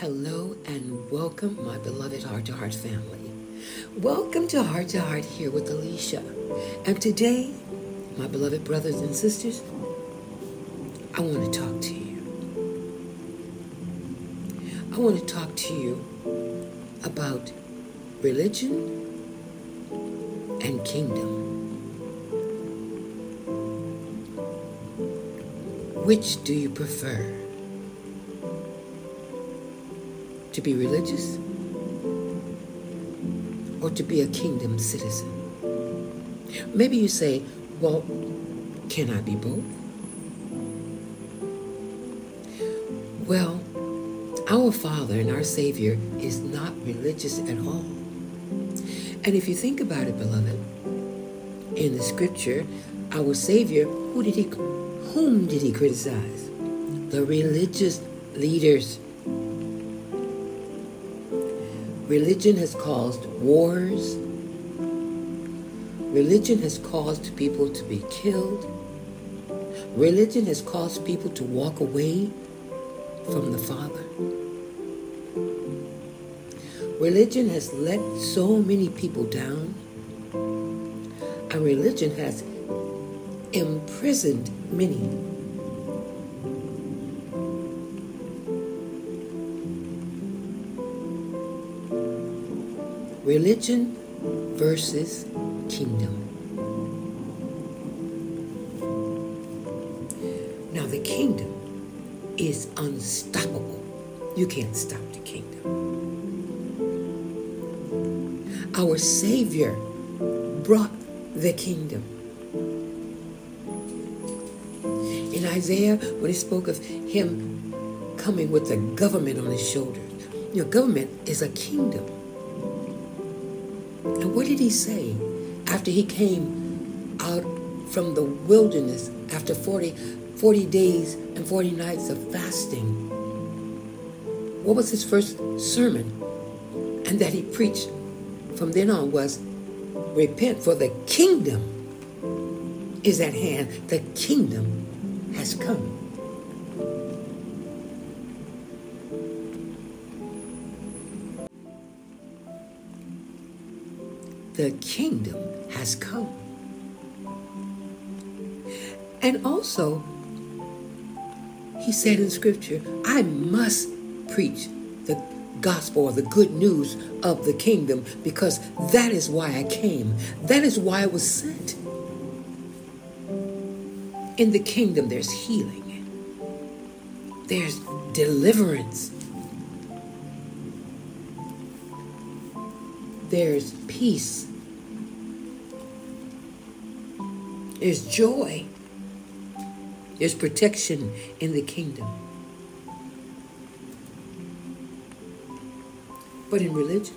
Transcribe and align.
Hello 0.00 0.54
and 0.64 1.10
welcome, 1.10 1.58
my 1.66 1.76
beloved 1.78 2.22
Heart 2.22 2.44
to 2.44 2.52
Heart 2.52 2.72
family. 2.72 3.32
Welcome 3.96 4.46
to 4.46 4.62
Heart 4.62 4.90
to 4.90 5.00
Heart 5.00 5.24
here 5.24 5.50
with 5.50 5.68
Alicia. 5.70 6.22
And 6.86 7.02
today, 7.02 7.52
my 8.16 8.28
beloved 8.28 8.62
brothers 8.62 9.00
and 9.00 9.12
sisters, 9.12 9.60
I 11.16 11.20
want 11.20 11.52
to 11.52 11.60
talk 11.60 11.80
to 11.80 11.94
you. 11.94 12.16
I 14.92 14.98
want 14.98 15.18
to 15.18 15.26
talk 15.26 15.56
to 15.56 15.74
you 15.74 16.70
about 17.02 17.50
religion 18.22 18.70
and 20.62 20.84
kingdom. 20.84 21.34
Which 26.06 26.44
do 26.44 26.54
you 26.54 26.70
prefer? 26.70 27.47
To 30.58 30.62
be 30.62 30.74
religious 30.74 31.38
or 33.80 33.90
to 33.90 34.02
be 34.02 34.22
a 34.22 34.26
kingdom 34.26 34.76
citizen? 34.76 35.30
Maybe 36.74 36.96
you 36.96 37.06
say, 37.06 37.44
well, 37.78 38.00
can 38.88 39.08
I 39.10 39.20
be 39.20 39.36
both? 39.36 39.62
Well, 43.28 43.60
our 44.50 44.72
Father 44.72 45.20
and 45.20 45.30
our 45.30 45.44
Savior 45.44 45.96
is 46.18 46.40
not 46.40 46.74
religious 46.84 47.38
at 47.38 47.56
all. 47.60 47.84
And 49.22 49.28
if 49.28 49.46
you 49.48 49.54
think 49.54 49.78
about 49.80 50.08
it, 50.08 50.18
beloved, 50.18 50.58
in 51.76 51.96
the 51.96 52.02
scripture, 52.02 52.66
our 53.12 53.32
Savior, 53.32 53.84
who 53.84 54.24
did 54.24 54.34
he 54.34 54.42
whom 55.14 55.46
did 55.46 55.62
he 55.62 55.70
criticize? 55.70 56.50
The 57.10 57.24
religious 57.24 58.02
leaders. 58.34 58.98
Religion 62.08 62.56
has 62.56 62.74
caused 62.74 63.26
wars. 63.26 64.16
Religion 65.98 66.58
has 66.62 66.78
caused 66.78 67.36
people 67.36 67.68
to 67.68 67.84
be 67.84 68.02
killed. 68.10 68.64
Religion 69.94 70.46
has 70.46 70.62
caused 70.62 71.04
people 71.04 71.28
to 71.28 71.44
walk 71.44 71.80
away 71.80 72.30
from 73.26 73.52
the 73.52 73.58
Father. 73.58 74.02
Religion 76.98 77.50
has 77.50 77.74
let 77.74 78.00
so 78.18 78.56
many 78.56 78.88
people 78.88 79.24
down. 79.24 79.74
And 80.32 81.62
religion 81.62 82.16
has 82.16 82.42
imprisoned 83.52 84.50
many. 84.72 85.27
Religion 93.28 93.94
versus 94.56 95.24
kingdom. 95.68 96.16
Now, 100.72 100.86
the 100.86 100.98
kingdom 101.00 101.52
is 102.38 102.68
unstoppable. 102.78 103.84
You 104.34 104.46
can't 104.46 104.74
stop 104.74 105.02
the 105.12 105.18
kingdom. 105.18 105.60
Our 108.74 108.96
Savior 108.96 109.76
brought 110.64 110.90
the 111.36 111.52
kingdom. 111.52 112.02
In 115.36 115.44
Isaiah, 115.44 115.96
when 115.96 116.30
he 116.30 116.32
spoke 116.32 116.66
of 116.66 116.78
him 116.82 117.74
coming 118.16 118.50
with 118.50 118.70
the 118.70 118.78
government 118.96 119.38
on 119.38 119.50
his 119.50 119.70
shoulders, 119.70 120.00
your 120.54 120.64
government 120.64 121.10
is 121.28 121.42
a 121.42 121.50
kingdom. 121.50 122.17
And 124.20 124.34
what 124.34 124.46
did 124.46 124.58
he 124.58 124.70
say 124.70 125.14
after 125.68 125.90
he 125.90 126.04
came 126.04 127.16
out 127.20 127.42
from 127.90 128.14
the 128.14 128.22
wilderness 128.22 129.10
after 129.32 129.54
40, 129.54 129.92
40 130.36 130.66
days 130.66 131.14
and 131.14 131.46
40 131.46 131.72
nights 131.72 132.08
of 132.08 132.32
fasting? 132.32 133.08
What 134.64 134.76
was 134.76 134.90
his 134.90 135.04
first 135.04 135.38
sermon? 135.58 136.12
And 137.06 137.18
that 137.20 137.32
he 137.32 137.42
preached 137.42 137.88
from 138.56 138.72
then 138.72 138.90
on 138.90 139.12
was 139.12 139.38
repent, 140.14 140.62
for 140.62 140.74
the 140.74 140.92
kingdom 141.06 143.00
is 143.04 143.20
at 143.20 143.32
hand. 143.32 143.88
The 143.88 144.00
kingdom 144.14 145.32
has 145.34 145.54
come. 145.54 145.97
The 154.68 154.76
kingdom 154.86 155.70
has 155.70 155.94
come. 155.94 156.28
And 159.22 159.46
also, 159.46 160.04
he 161.80 161.90
said 161.90 162.20
in 162.20 162.28
scripture, 162.28 162.82
I 163.06 163.22
must 163.22 163.88
preach 164.28 164.68
the 165.06 165.18
gospel 165.62 166.04
or 166.04 166.12
the 166.12 166.20
good 166.20 166.50
news 166.50 166.98
of 167.22 167.46
the 167.46 167.54
kingdom 167.54 168.04
because 168.22 168.60
that 168.92 169.10
is 169.10 169.30
why 169.30 169.56
I 169.56 169.62
came. 169.62 170.14
That 170.42 170.62
is 170.64 170.78
why 170.78 171.04
I 171.04 171.06
was 171.06 171.26
sent. 171.26 171.74
In 174.36 174.50
the 174.50 174.60
kingdom, 174.62 175.08
there's 175.08 175.30
healing, 175.30 176.04
there's 177.46 177.78
deliverance, 178.12 179.12
there's 183.30 183.72
peace, 183.86 184.47
there's 187.80 188.06
joy, 188.06 188.64
there's 190.18 190.34
protection 190.34 191.12
in 191.40 191.52
the 191.52 191.62
kingdom. 191.62 192.08
But 196.50 196.62
in 196.62 196.72
religion, 196.72 197.14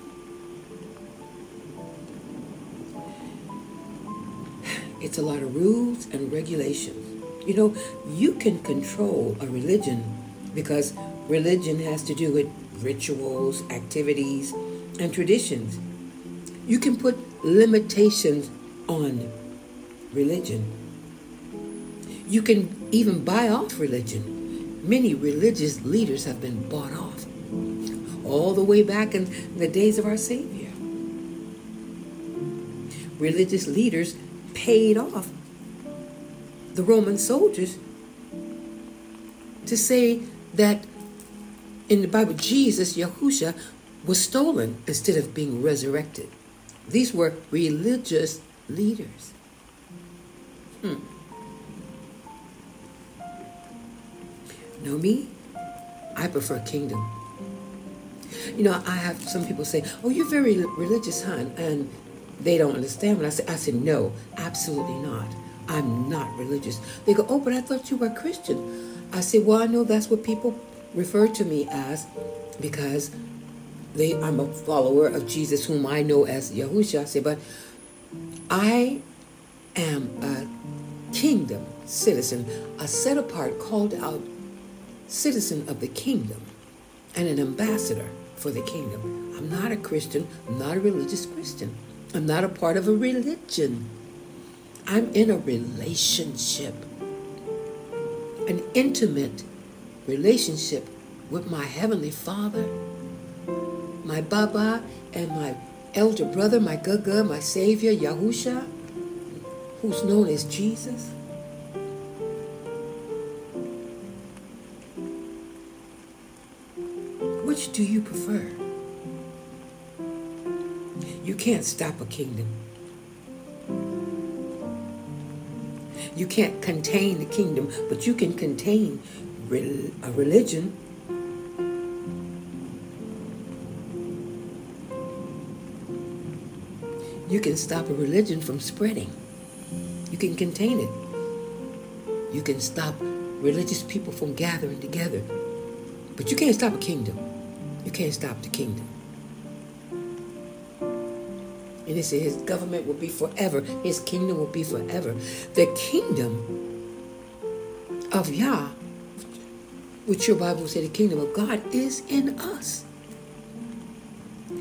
it's 5.01 5.17
a 5.17 5.21
lot 5.21 5.41
of 5.41 5.55
rules 5.55 6.05
and 6.07 6.31
regulations. 6.31 7.23
You 7.47 7.55
know, 7.55 7.75
you 8.07 8.33
can 8.33 8.61
control 8.61 9.35
a 9.39 9.47
religion 9.47 10.03
because 10.53 10.93
religion 11.27 11.79
has 11.79 12.03
to 12.03 12.13
do 12.13 12.31
with 12.31 12.49
rituals, 12.83 13.63
activities, 13.71 14.51
and 14.99 15.13
traditions. 15.13 15.79
You 16.67 16.77
can 16.77 16.97
put 16.97 17.17
limitations 17.43 18.51
on 18.87 19.31
religion. 20.13 20.65
You 22.27 22.41
can 22.41 22.89
even 22.91 23.23
buy 23.23 23.49
off 23.49 23.79
religion. 23.79 24.87
Many 24.87 25.13
religious 25.13 25.81
leaders 25.81 26.25
have 26.25 26.41
been 26.41 26.67
bought 26.69 26.93
off 26.93 27.25
all 28.25 28.53
the 28.53 28.63
way 28.63 28.83
back 28.83 29.13
in 29.13 29.57
the 29.57 29.67
days 29.67 29.97
of 29.97 30.05
our 30.05 30.17
Savior. 30.17 30.69
Religious 33.19 33.67
leaders 33.67 34.15
paid 34.53 34.97
off 34.97 35.29
the 36.73 36.83
Roman 36.83 37.17
soldiers 37.17 37.77
to 39.65 39.77
say 39.77 40.21
that 40.53 40.85
in 41.89 42.01
the 42.01 42.07
Bible, 42.07 42.33
Jesus, 42.33 42.95
Yahusha, 42.95 43.53
was 44.05 44.23
stolen 44.23 44.81
instead 44.87 45.17
of 45.17 45.33
being 45.33 45.61
resurrected. 45.61 46.29
These 46.87 47.13
were 47.13 47.35
religious 47.51 48.41
leaders. 48.69 49.33
Know 54.91 54.97
me? 54.97 55.29
I 56.17 56.27
prefer 56.27 56.59
kingdom. 56.59 57.01
You 58.57 58.63
know, 58.63 58.73
I 58.85 58.97
have 58.97 59.21
some 59.21 59.47
people 59.47 59.63
say, 59.63 59.85
"Oh, 60.03 60.09
you're 60.09 60.27
very 60.27 60.57
religious, 60.77 61.23
hon," 61.23 61.53
and 61.55 61.87
they 62.43 62.57
don't 62.57 62.75
understand. 62.75 63.17
When 63.17 63.25
I 63.25 63.29
say, 63.29 63.45
I 63.47 63.55
said, 63.55 63.75
"No, 63.75 64.11
absolutely 64.35 64.95
not. 64.95 65.27
I'm 65.69 66.09
not 66.09 66.37
religious." 66.37 66.81
They 67.05 67.13
go, 67.13 67.25
"Oh, 67.29 67.39
but 67.39 67.53
I 67.53 67.61
thought 67.61 67.89
you 67.89 67.95
were 67.95 68.09
Christian." 68.09 68.57
I 69.13 69.21
say, 69.21 69.39
"Well, 69.39 69.63
I 69.63 69.67
know 69.67 69.85
that's 69.85 70.09
what 70.09 70.23
people 70.23 70.59
refer 70.93 71.29
to 71.39 71.45
me 71.45 71.69
as 71.71 72.05
because 72.59 73.11
they 73.95 74.13
I'm 74.15 74.41
a 74.41 74.47
follower 74.47 75.07
of 75.07 75.25
Jesus, 75.25 75.67
whom 75.67 75.85
I 75.85 76.03
know 76.03 76.25
as 76.25 76.51
Yahusha." 76.51 76.99
I 77.03 77.05
say, 77.05 77.21
"But 77.21 77.39
I 78.49 78.99
am 79.77 80.09
a 80.21 80.35
kingdom 81.15 81.63
citizen, 81.85 82.45
a 82.77 82.87
set 82.89 83.17
apart, 83.17 83.57
called 83.57 83.93
out 83.93 84.21
citizen 85.11 85.67
of 85.67 85.79
the 85.79 85.87
kingdom, 85.87 86.41
and 87.15 87.27
an 87.27 87.39
ambassador." 87.39 88.09
for 88.41 88.49
the 88.49 88.61
kingdom. 88.61 89.35
I'm 89.37 89.49
not 89.49 89.71
a 89.71 89.77
Christian. 89.77 90.27
I'm 90.47 90.57
not 90.57 90.75
a 90.75 90.79
religious 90.79 91.27
Christian. 91.27 91.75
I'm 92.13 92.25
not 92.25 92.43
a 92.43 92.49
part 92.49 92.75
of 92.75 92.87
a 92.87 92.91
religion. 92.91 93.87
I'm 94.87 95.13
in 95.13 95.29
a 95.29 95.37
relationship, 95.37 96.73
an 98.47 98.63
intimate 98.73 99.43
relationship 100.07 100.89
with 101.29 101.49
my 101.51 101.63
Heavenly 101.63 102.09
Father, 102.09 102.65
my 104.03 104.21
Baba, 104.21 104.83
and 105.13 105.29
my 105.29 105.55
elder 105.93 106.25
brother, 106.25 106.59
my 106.59 106.77
Gaga, 106.77 107.23
my 107.23 107.39
Savior, 107.39 107.93
Yahusha, 107.93 108.65
who's 109.81 110.03
known 110.03 110.27
as 110.29 110.43
Jesus? 110.45 111.10
Which 117.51 117.73
do 117.73 117.83
you 117.83 117.99
prefer? 117.99 118.49
You 121.25 121.35
can't 121.35 121.65
stop 121.65 121.99
a 121.99 122.05
kingdom. 122.05 122.47
You 126.15 126.27
can't 126.27 126.61
contain 126.61 127.19
the 127.19 127.25
kingdom, 127.25 127.69
but 127.89 128.07
you 128.07 128.13
can 128.13 128.35
contain 128.35 129.01
a 129.51 130.11
religion. 130.13 130.71
You 137.27 137.41
can 137.41 137.57
stop 137.57 137.89
a 137.89 137.93
religion 137.93 138.39
from 138.39 138.61
spreading. 138.61 139.11
You 140.09 140.17
can 140.17 140.37
contain 140.37 140.79
it. 140.79 142.33
You 142.33 142.43
can 142.43 142.61
stop 142.61 142.95
religious 143.01 143.83
people 143.83 144.13
from 144.13 144.35
gathering 144.35 144.79
together. 144.79 145.21
But 146.15 146.31
you 146.31 146.37
can't 146.37 146.55
stop 146.55 146.75
a 146.75 146.77
kingdom. 146.77 147.30
You 147.85 147.91
can't 147.91 148.13
stop 148.13 148.41
the 148.41 148.49
kingdom. 148.49 148.87
And 150.79 151.97
he 151.97 152.03
said 152.03 152.21
his 152.21 152.37
government 152.37 152.87
will 152.87 152.93
be 152.93 153.09
forever. 153.09 153.61
His 153.83 153.99
kingdom 153.99 154.37
will 154.37 154.45
be 154.45 154.63
forever. 154.63 155.13
The 155.55 155.65
kingdom 155.75 156.61
of 158.11 158.33
Yah, 158.33 158.69
which 160.05 160.27
your 160.27 160.37
Bible 160.37 160.67
said 160.67 160.83
the 160.83 160.89
kingdom 160.89 161.19
of 161.19 161.33
God 161.33 161.61
is 161.73 162.03
in 162.07 162.39
us. 162.39 162.85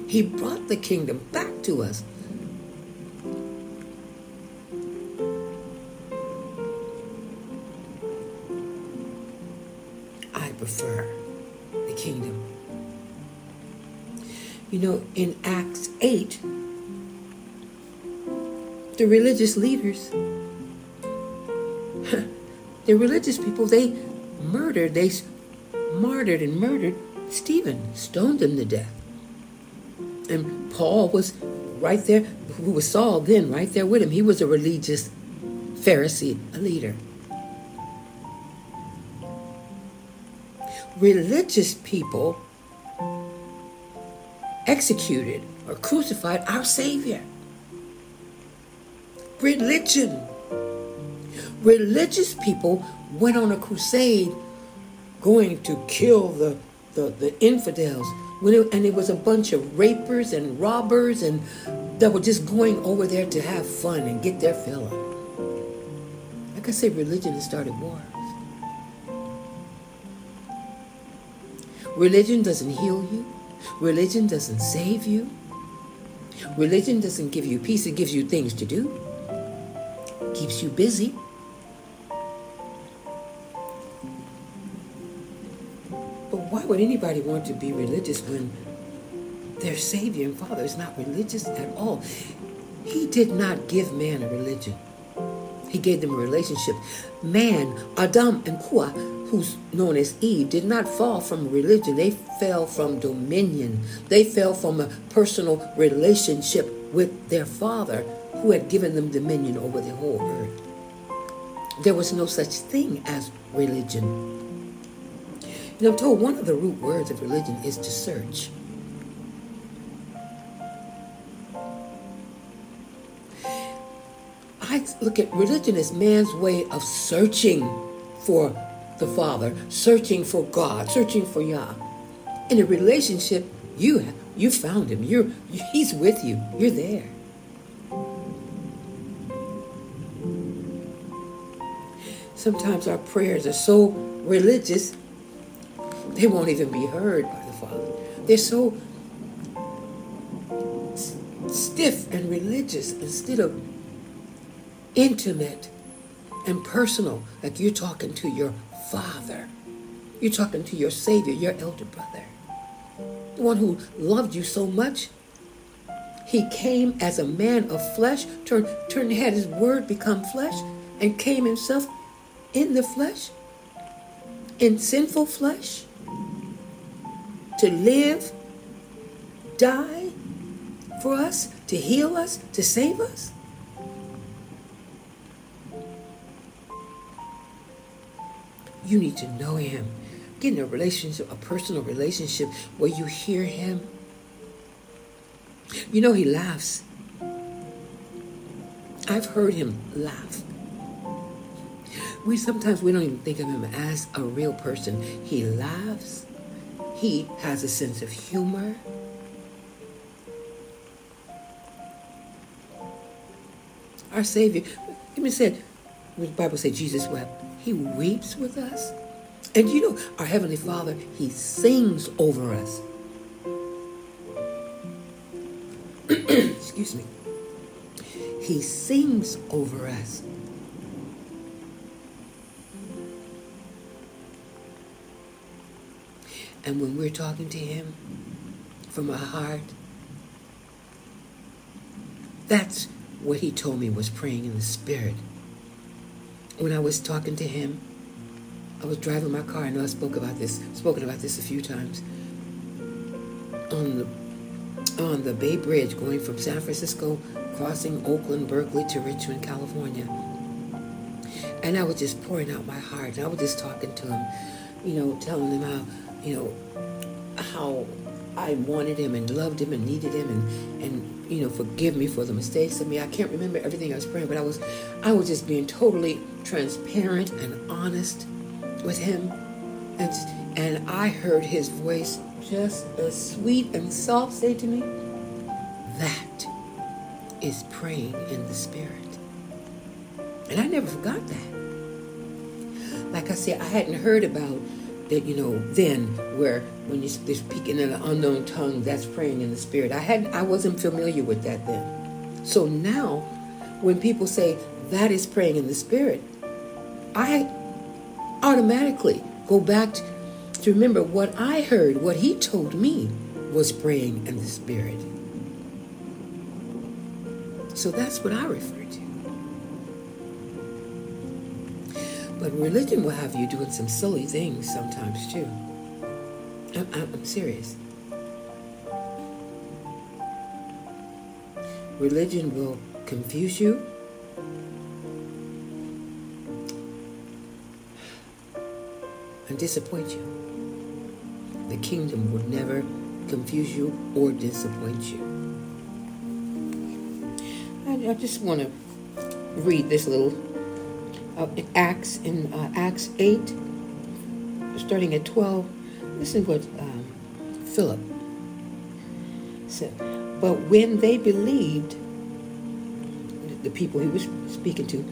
He 0.08 0.22
brought 0.22 0.68
the 0.68 0.76
kingdom 0.76 1.24
back 1.30 1.62
to 1.64 1.82
us. 1.82 2.02
I 10.34 10.50
prefer 10.58 11.14
the 11.72 11.94
kingdom. 11.94 12.59
You 14.70 14.78
know, 14.78 15.02
in 15.16 15.36
Acts 15.42 15.88
8, 16.00 16.38
the 18.96 19.04
religious 19.04 19.56
leaders, 19.56 20.10
the 22.86 22.94
religious 22.94 23.36
people, 23.36 23.66
they 23.66 23.96
murdered, 24.40 24.94
they 24.94 25.10
martyred 25.94 26.40
and 26.40 26.56
murdered 26.56 26.94
Stephen, 27.30 27.92
stoned 27.96 28.42
him 28.42 28.56
to 28.58 28.64
death. 28.64 28.92
And 30.30 30.72
Paul 30.72 31.08
was 31.08 31.34
right 31.80 32.04
there, 32.06 32.20
who 32.20 32.70
was 32.70 32.88
Saul 32.88 33.20
then, 33.20 33.50
right 33.50 33.72
there 33.72 33.86
with 33.86 34.02
him. 34.02 34.10
He 34.10 34.22
was 34.22 34.40
a 34.40 34.46
religious 34.46 35.10
Pharisee, 35.74 36.38
a 36.54 36.58
leader. 36.58 36.94
Religious 40.96 41.74
people 41.74 42.40
executed 44.70 45.42
or 45.66 45.74
crucified 45.74 46.44
our 46.46 46.64
Savior 46.64 47.22
religion. 49.40 50.26
Religious 51.62 52.34
people 52.34 52.84
went 53.12 53.36
on 53.36 53.52
a 53.52 53.56
crusade 53.56 54.32
going 55.20 55.62
to 55.62 55.82
kill 55.88 56.28
the, 56.28 56.56
the, 56.94 57.10
the 57.10 57.44
infidels. 57.44 58.06
It, 58.42 58.72
and 58.72 58.86
it 58.86 58.94
was 58.94 59.10
a 59.10 59.14
bunch 59.14 59.52
of 59.52 59.78
rapers 59.78 60.32
and 60.32 60.58
robbers 60.58 61.22
and 61.22 61.42
that 62.00 62.10
were 62.10 62.20
just 62.20 62.46
going 62.46 62.82
over 62.84 63.06
there 63.06 63.26
to 63.26 63.42
have 63.42 63.66
fun 63.66 64.00
and 64.00 64.22
get 64.22 64.40
their 64.40 64.54
fill 64.54 64.86
up. 64.86 66.54
Like 66.54 66.68
I 66.68 66.70
say, 66.70 66.88
religion 66.88 67.34
has 67.34 67.44
started 67.44 67.78
wars. 67.78 68.00
Religion 71.96 72.42
doesn't 72.42 72.70
heal 72.70 73.06
you. 73.12 73.39
Religion 73.80 74.26
doesn't 74.26 74.60
save 74.60 75.06
you. 75.06 75.30
Religion 76.56 77.00
doesn't 77.00 77.30
give 77.30 77.46
you 77.46 77.58
peace, 77.58 77.86
it 77.86 77.96
gives 77.96 78.14
you 78.14 78.24
things 78.24 78.54
to 78.54 78.64
do 78.64 79.00
keeps 80.40 80.62
you 80.62 80.70
busy. 80.70 81.14
But 86.30 86.40
why 86.48 86.64
would 86.64 86.80
anybody 86.80 87.20
want 87.20 87.44
to 87.46 87.52
be 87.52 87.72
religious 87.72 88.22
when 88.22 88.50
their 89.60 89.76
Savior 89.76 90.26
and 90.26 90.38
Father 90.38 90.64
is 90.64 90.78
not 90.78 90.96
religious 90.96 91.46
at 91.46 91.68
all? 91.76 92.02
He 92.84 93.06
did 93.06 93.32
not 93.32 93.68
give 93.68 93.92
man 93.92 94.22
a 94.22 94.28
religion. 94.28 94.76
He 95.68 95.78
gave 95.78 96.00
them 96.00 96.10
a 96.10 96.16
relationship. 96.16 96.74
Man, 97.22 97.78
Adam 97.96 98.42
and 98.46 98.58
Kua, 98.60 98.88
who's 99.30 99.56
known 99.72 99.96
as 99.96 100.16
Eve, 100.20 100.50
did 100.50 100.64
not 100.64 100.88
fall 100.88 101.20
from 101.20 101.50
religion. 101.50 101.94
They 101.94 102.10
fell 102.10 102.66
from 102.66 102.98
dominion. 102.98 103.80
They 104.08 104.24
fell 104.24 104.54
from 104.54 104.80
a 104.80 104.88
personal 105.10 105.72
relationship 105.76 106.68
with 106.92 107.28
their 107.28 107.46
father 107.46 108.02
who 108.42 108.50
had 108.50 108.68
given 108.68 108.96
them 108.96 109.10
dominion 109.10 109.56
over 109.56 109.80
the 109.80 109.94
whole 109.94 110.20
earth. 110.20 110.62
There 111.84 111.94
was 111.94 112.12
no 112.12 112.26
such 112.26 112.48
thing 112.48 113.02
as 113.06 113.30
religion. 113.52 114.04
You 115.78 115.86
know, 115.86 115.90
I'm 115.92 115.96
told 115.96 116.20
one 116.20 116.36
of 116.36 116.46
the 116.46 116.54
root 116.54 116.80
words 116.80 117.10
of 117.10 117.22
religion 117.22 117.56
is 117.64 117.78
to 117.78 117.90
search. 117.90 118.50
I 124.60 124.84
look 125.00 125.18
at 125.18 125.32
religion 125.32 125.76
as 125.76 125.92
man's 125.92 126.32
way 126.34 126.64
of 126.70 126.82
searching 126.82 127.60
for 128.20 128.54
the 129.00 129.06
Father, 129.08 129.56
searching 129.68 130.24
for 130.24 130.44
God, 130.44 130.90
searching 130.90 131.26
for 131.26 131.40
Yah. 131.40 131.74
In 132.50 132.60
a 132.60 132.64
relationship, 132.64 133.44
you 133.76 134.12
you 134.36 134.50
found 134.50 134.90
him. 134.90 135.02
You're 135.02 135.26
he's 135.72 135.92
with 135.92 136.22
you. 136.22 136.40
You're 136.56 136.70
there. 136.70 137.08
Sometimes 142.34 142.88
our 142.88 142.98
prayers 142.98 143.46
are 143.46 143.52
so 143.52 143.88
religious, 144.24 144.96
they 146.14 146.26
won't 146.26 146.48
even 146.48 146.70
be 146.70 146.86
heard 146.86 147.24
by 147.24 147.44
the 147.44 147.52
Father. 147.52 147.92
They're 148.24 148.38
so 148.38 148.74
stiff 151.48 152.10
and 152.12 152.30
religious 152.30 152.92
instead 152.92 153.40
of 153.40 153.60
intimate 154.94 155.68
and 156.46 156.64
personal, 156.64 157.22
like 157.42 157.60
you're 157.60 157.72
talking 157.72 158.14
to 158.14 158.28
your 158.28 158.54
Father. 158.90 159.48
You're 160.20 160.32
talking 160.32 160.64
to 160.64 160.76
your 160.76 160.90
Savior, 160.90 161.32
your 161.32 161.54
elder 161.58 161.84
brother, 161.84 162.24
the 163.36 163.42
one 163.42 163.56
who 163.56 163.78
loved 163.96 164.34
you 164.34 164.42
so 164.42 164.66
much. 164.66 165.08
He 166.26 166.48
came 166.50 166.96
as 167.00 167.18
a 167.18 167.24
man 167.24 167.70
of 167.70 167.94
flesh, 167.96 168.26
turned, 168.44 168.68
turned, 168.88 169.12
had 169.12 169.32
his 169.32 169.46
word 169.46 169.86
become 169.86 170.24
flesh, 170.24 170.54
and 171.00 171.18
came 171.18 171.44
himself 171.44 171.86
in 172.52 172.74
the 172.74 172.82
flesh, 172.82 173.30
in 174.58 174.78
sinful 174.78 175.26
flesh, 175.26 175.84
to 177.58 177.70
live, 177.70 178.32
die 179.56 180.10
for 181.02 181.14
us, 181.14 181.54
to 181.68 181.76
heal 181.76 182.16
us, 182.16 182.38
to 182.52 182.62
save 182.62 183.00
us? 183.00 183.32
You 188.90 188.98
need 188.98 189.16
to 189.18 189.28
know 189.34 189.56
Him. 189.56 189.86
Get 190.40 190.54
in 190.54 190.60
a 190.60 190.66
relationship, 190.66 191.30
a 191.30 191.36
personal 191.36 191.82
relationship 191.82 192.48
where 192.76 192.90
you 192.90 193.06
hear 193.06 193.44
Him. 193.44 193.86
You 195.92 196.00
know, 196.00 196.12
He 196.12 196.24
laughs. 196.24 196.82
I've 199.08 199.26
heard 199.26 199.54
Him 199.54 199.78
laugh 199.94 200.42
we 202.26 202.36
sometimes 202.36 202.82
we 202.82 202.92
don't 202.92 203.02
even 203.02 203.18
think 203.18 203.40
of 203.40 203.46
him 203.46 203.64
as 203.64 204.06
a 204.14 204.22
real 204.22 204.52
person. 204.52 205.02
He 205.24 205.44
laughs. 205.44 206.26
He 206.96 207.26
has 207.40 207.64
a 207.64 207.68
sense 207.68 208.02
of 208.02 208.10
humor. 208.10 208.76
Our 214.12 214.24
Savior, 214.24 214.62
even 215.16 215.30
said, 215.30 215.62
the 216.18 216.26
Bible 216.26 216.58
said 216.58 216.74
Jesus 216.74 217.06
wept. 217.08 217.39
He 217.62 217.72
weeps 217.72 218.36
with 218.36 218.56
us. 218.56 218.92
And 219.54 219.68
you 219.68 219.80
know, 219.80 219.98
our 220.18 220.26
Heavenly 220.26 220.56
Father, 220.56 220.96
He 221.16 221.28
sings 221.28 222.08
over 222.18 222.54
us. 222.54 222.80
Excuse 226.08 226.94
me. 226.94 227.04
He 228.40 228.62
sings 228.62 229.36
over 229.50 229.86
us. 229.86 230.22
And 236.64 236.80
when 236.80 236.96
we're 236.96 237.10
talking 237.10 237.48
to 237.48 237.58
Him 237.58 237.94
from 238.88 239.10
our 239.10 239.16
heart, 239.16 239.60
that's 242.48 242.86
what 243.22 243.40
He 243.40 243.50
told 243.50 243.80
me 243.80 243.90
was 243.90 244.08
praying 244.08 244.44
in 244.44 244.54
the 244.54 244.62
Spirit. 244.62 245.14
When 246.60 246.74
I 246.74 246.78
was 246.78 247.00
talking 247.00 247.36
to 247.36 247.44
Him, 247.44 247.80
I 248.82 248.86
was 248.86 248.98
driving 248.98 249.32
my 249.32 249.40
car. 249.40 249.64
I 249.64 249.70
know 249.70 249.82
I 249.82 249.86
spoke 249.86 250.14
about 250.14 250.38
this, 250.38 250.60
spoken 250.74 251.02
about 251.02 251.20
this 251.20 251.38
a 251.38 251.42
few 251.42 251.62
times. 251.62 252.02
On 253.72 253.96
the 253.96 254.06
on 255.02 255.22
the 255.22 255.32
Bay 255.32 255.56
Bridge 255.56 255.98
going 255.98 256.20
from 256.20 256.36
San 256.36 256.60
Francisco, 256.60 257.18
crossing 257.56 258.04
Oakland, 258.04 258.46
Berkeley 258.46 258.84
to 258.88 259.00
Richmond, 259.00 259.42
California. 259.42 260.06
And 261.62 261.78
I 261.78 261.82
was 261.82 261.98
just 261.98 262.22
pouring 262.24 262.50
out 262.50 262.66
my 262.66 262.78
heart. 262.78 263.16
And 263.16 263.24
I 263.24 263.28
was 263.28 263.38
just 263.38 263.58
talking 263.58 263.94
to 263.94 264.06
him, 264.08 264.26
you 264.84 265.00
know, 265.00 265.18
telling 265.18 265.50
him 265.50 265.62
how, 265.62 265.86
you 266.22 266.36
know, 266.36 267.42
how 267.54 267.86
I 268.36 268.52
wanted 268.52 268.98
him 268.98 269.14
and 269.14 269.30
loved 269.30 269.62
him 269.62 269.72
and 269.72 269.86
needed 269.86 270.12
him 270.12 270.28
and, 270.28 270.82
and 270.82 271.19
you 271.30 271.42
know, 271.42 271.48
forgive 271.48 271.96
me 271.96 272.08
for 272.08 272.24
the 272.24 272.32
mistakes 272.34 272.80
of 272.80 272.88
me. 272.88 273.00
I 273.00 273.06
can't 273.06 273.30
remember 273.30 273.58
everything 273.58 273.92
I 273.92 273.94
was 273.94 274.04
praying, 274.04 274.26
but 274.26 274.36
I 274.36 274.40
was 274.40 274.60
I 275.02 275.12
was 275.12 275.28
just 275.28 275.46
being 275.46 275.66
totally 275.66 276.20
transparent 276.44 277.30
and 277.30 277.70
honest 277.70 278.26
with 278.84 278.98
him. 278.98 279.30
And 279.98 280.12
and 280.56 280.90
I 280.90 281.08
heard 281.08 281.44
his 281.44 281.68
voice 281.68 282.18
just 282.42 282.86
as 282.98 283.32
sweet 283.32 283.74
and 283.74 283.92
soft 283.92 284.32
say 284.32 284.54
to 284.54 284.66
me, 284.66 284.80
That 285.98 286.46
is 287.40 287.62
praying 287.70 288.14
in 288.30 288.46
the 288.46 288.54
Spirit. 288.54 288.90
And 290.50 290.60
I 290.60 290.66
never 290.66 290.88
forgot 290.88 291.24
that. 291.28 291.50
Like 293.12 293.30
I 293.30 293.34
said, 293.34 293.60
I 293.60 293.64
hadn't 293.64 294.02
heard 294.02 294.24
about 294.24 294.60
that, 295.10 295.24
you 295.24 295.36
know, 295.36 295.58
then 295.74 296.06
where 296.38 296.60
when 296.86 297.02
you're 297.02 297.08
speaking 297.08 297.78
in 297.78 297.92
an 297.92 298.02
unknown 298.02 298.44
tongue, 298.46 298.82
that's 298.82 299.04
praying 299.04 299.42
in 299.42 299.50
the 299.50 299.56
Spirit. 299.56 299.92
I 299.92 299.98
hadn't, 299.98 300.34
I 300.34 300.42
wasn't 300.42 300.80
familiar 300.80 301.22
with 301.22 301.42
that 301.42 301.66
then. 301.66 302.44
So 302.44 302.66
now, 302.66 303.18
when 303.82 304.00
people 304.00 304.26
say 304.26 304.56
that 304.90 305.10
is 305.10 305.26
praying 305.26 305.56
in 305.56 305.66
the 305.66 305.74
Spirit, 305.74 306.22
I 307.14 307.48
automatically 308.42 309.22
go 309.46 309.60
back 309.60 309.94
to 309.94 310.02
to 310.62 310.72
remember 310.72 311.02
what 311.02 311.38
I 311.40 311.62
heard, 311.62 312.02
what 312.02 312.16
he 312.16 312.34
told 312.34 312.74
me 312.74 313.10
was 313.52 313.72
praying 313.72 314.26
in 314.26 314.36
the 314.36 314.44
Spirit. 314.44 315.00
So 317.74 317.90
that's 317.90 318.22
what 318.22 318.32
I 318.32 318.44
refer 318.44 318.84
to. 318.84 319.09
But 322.40 322.52
religion 322.52 323.02
will 323.02 323.10
have 323.10 323.34
you 323.34 323.46
doing 323.46 323.70
some 323.70 323.86
silly 323.86 324.24
things 324.24 324.72
sometimes 324.72 325.30
too. 325.30 325.46
I'm, 326.74 326.88
I'm 326.94 327.24
serious. 327.24 327.76
Religion 331.98 332.54
will 332.54 332.78
confuse 333.04 333.60
you 333.60 333.86
and 339.50 339.58
disappoint 339.58 340.08
you. 340.08 340.24
The 341.68 341.76
kingdom 341.76 342.32
will 342.32 342.44
never 342.44 342.80
confuse 343.28 343.76
you 343.76 343.92
or 344.16 344.32
disappoint 344.32 345.02
you. 345.02 345.20
I, 347.86 348.12
I 348.12 348.14
just 348.14 348.40
want 348.40 348.62
to 348.62 348.70
read 349.56 349.90
this 349.90 350.06
little 350.06 350.30
uh, 351.40 351.48
Acts 351.74 352.18
in 352.18 352.52
uh, 352.52 352.72
Acts 352.76 353.10
eight, 353.18 353.52
starting 354.76 355.14
at 355.14 355.24
twelve. 355.24 355.68
Listen 356.18 356.44
what 356.44 356.60
um, 356.78 357.04
Philip 357.64 357.98
said. 359.68 359.96
But 360.40 360.60
when 360.68 361.00
they 361.00 361.16
believed, 361.16 361.96
the 363.62 363.70
people 363.70 364.00
he 364.00 364.08
was 364.08 364.28
speaking 364.48 364.86
to, 364.88 365.04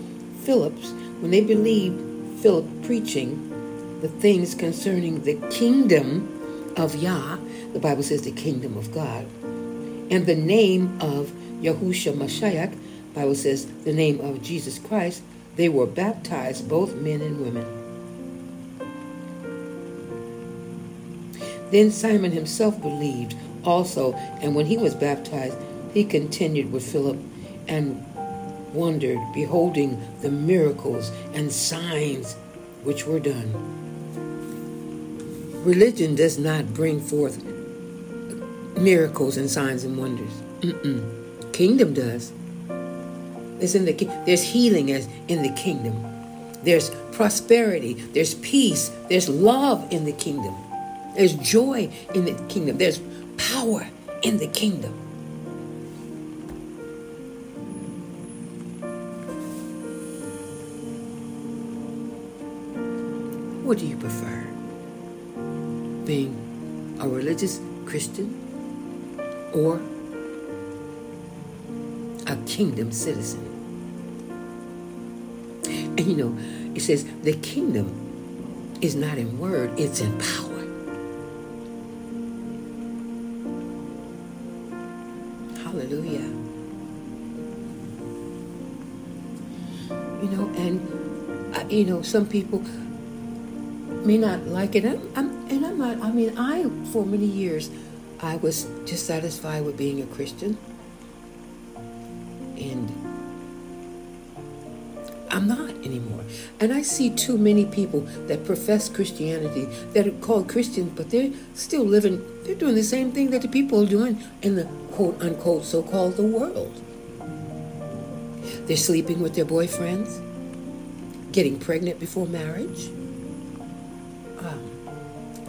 Philip's, 0.42 0.90
when 1.20 1.30
they 1.30 1.40
believed 1.40 2.40
Philip 2.40 2.66
preaching 2.84 4.00
the 4.00 4.08
things 4.08 4.54
concerning 4.54 5.22
the 5.24 5.34
kingdom 5.50 6.74
of 6.76 6.94
Yah, 6.94 7.38
the 7.72 7.78
Bible 7.78 8.02
says 8.02 8.22
the 8.22 8.32
kingdom 8.32 8.76
of 8.76 8.92
God, 8.92 9.24
and 10.10 10.24
the 10.26 10.36
name 10.36 10.96
of 11.00 11.30
Yahusha 11.60 12.14
Mashiach, 12.14 12.74
Bible 13.14 13.34
says 13.34 13.66
the 13.84 13.92
name 13.92 14.20
of 14.20 14.42
Jesus 14.42 14.78
Christ, 14.78 15.22
they 15.58 15.68
were 15.68 15.86
baptized, 15.86 16.68
both 16.68 16.94
men 16.94 17.20
and 17.20 17.40
women. 17.40 17.66
Then 21.72 21.90
Simon 21.90 22.30
himself 22.30 22.80
believed 22.80 23.34
also, 23.64 24.14
and 24.40 24.54
when 24.54 24.66
he 24.66 24.76
was 24.78 24.94
baptized, 24.94 25.58
he 25.92 26.04
continued 26.04 26.70
with 26.72 26.90
Philip 26.90 27.18
and 27.66 28.04
wondered, 28.72 29.18
beholding 29.34 30.00
the 30.22 30.30
miracles 30.30 31.10
and 31.34 31.52
signs 31.52 32.34
which 32.84 33.04
were 33.04 33.18
done. 33.18 33.52
Religion 35.64 36.14
does 36.14 36.38
not 36.38 36.72
bring 36.72 37.00
forth 37.00 37.42
miracles 38.78 39.36
and 39.36 39.50
signs 39.50 39.82
and 39.82 39.98
wonders. 39.98 40.30
Mm-mm. 40.60 41.52
Kingdom 41.52 41.94
does. 41.94 42.32
It's 43.60 43.74
in 43.74 43.84
the 43.84 43.92
there's 44.26 44.42
healing 44.42 44.92
as 44.92 45.08
in 45.28 45.42
the 45.42 45.50
kingdom. 45.50 46.04
There's 46.62 46.90
prosperity. 47.12 47.94
There's 47.94 48.34
peace. 48.34 48.90
There's 49.08 49.28
love 49.28 49.92
in 49.92 50.04
the 50.04 50.12
kingdom. 50.12 50.54
There's 51.16 51.34
joy 51.34 51.90
in 52.14 52.24
the 52.24 52.34
kingdom. 52.48 52.78
There's 52.78 53.00
power 53.36 53.88
in 54.22 54.38
the 54.38 54.48
kingdom. 54.48 54.92
What 63.64 63.78
do 63.78 63.86
you 63.86 63.96
prefer? 63.96 64.48
being 66.08 66.96
a 67.00 67.06
religious 67.06 67.60
Christian 67.84 68.32
or 69.52 69.78
a 72.26 72.34
kingdom 72.46 72.90
citizen. 72.90 73.47
You 76.08 76.16
know, 76.16 76.38
it 76.74 76.80
says 76.80 77.04
the 77.20 77.34
kingdom 77.34 78.78
is 78.80 78.94
not 78.94 79.18
in 79.18 79.38
word, 79.38 79.78
it's 79.78 80.00
in 80.00 80.10
power. 80.16 80.64
Hallelujah. 85.62 86.24
You 90.22 90.28
know, 90.32 90.48
and, 90.56 91.54
uh, 91.54 91.68
you 91.68 91.84
know, 91.84 92.00
some 92.00 92.26
people 92.26 92.64
may 94.06 94.16
not 94.16 94.46
like 94.46 94.76
it. 94.76 94.86
I'm, 94.86 95.12
I'm, 95.14 95.28
and 95.50 95.66
I'm 95.66 95.76
not, 95.76 96.00
I 96.00 96.10
mean, 96.10 96.38
I, 96.38 96.70
for 96.90 97.04
many 97.04 97.26
years, 97.26 97.68
I 98.20 98.36
was 98.36 98.64
dissatisfied 98.86 99.62
with 99.66 99.76
being 99.76 100.00
a 100.00 100.06
Christian. 100.06 100.56
And 106.60 106.72
I 106.72 106.82
see 106.82 107.10
too 107.10 107.38
many 107.38 107.66
people 107.66 108.00
that 108.26 108.44
profess 108.44 108.88
Christianity 108.88 109.66
that 109.92 110.06
are 110.06 110.12
called 110.12 110.48
Christians, 110.48 110.92
but 110.96 111.10
they're 111.10 111.30
still 111.54 111.84
living, 111.84 112.20
they're 112.44 112.56
doing 112.56 112.74
the 112.74 112.82
same 112.82 113.12
thing 113.12 113.30
that 113.30 113.42
the 113.42 113.48
people 113.48 113.84
are 113.84 113.86
doing 113.86 114.22
in 114.42 114.56
the 114.56 114.64
quote 114.92 115.22
unquote 115.22 115.64
so 115.64 115.82
called 115.82 116.16
the 116.16 116.24
world. 116.24 116.82
They're 118.66 118.76
sleeping 118.76 119.20
with 119.20 119.34
their 119.34 119.44
boyfriends, 119.44 120.20
getting 121.32 121.58
pregnant 121.58 122.00
before 122.00 122.26
marriage 122.26 122.90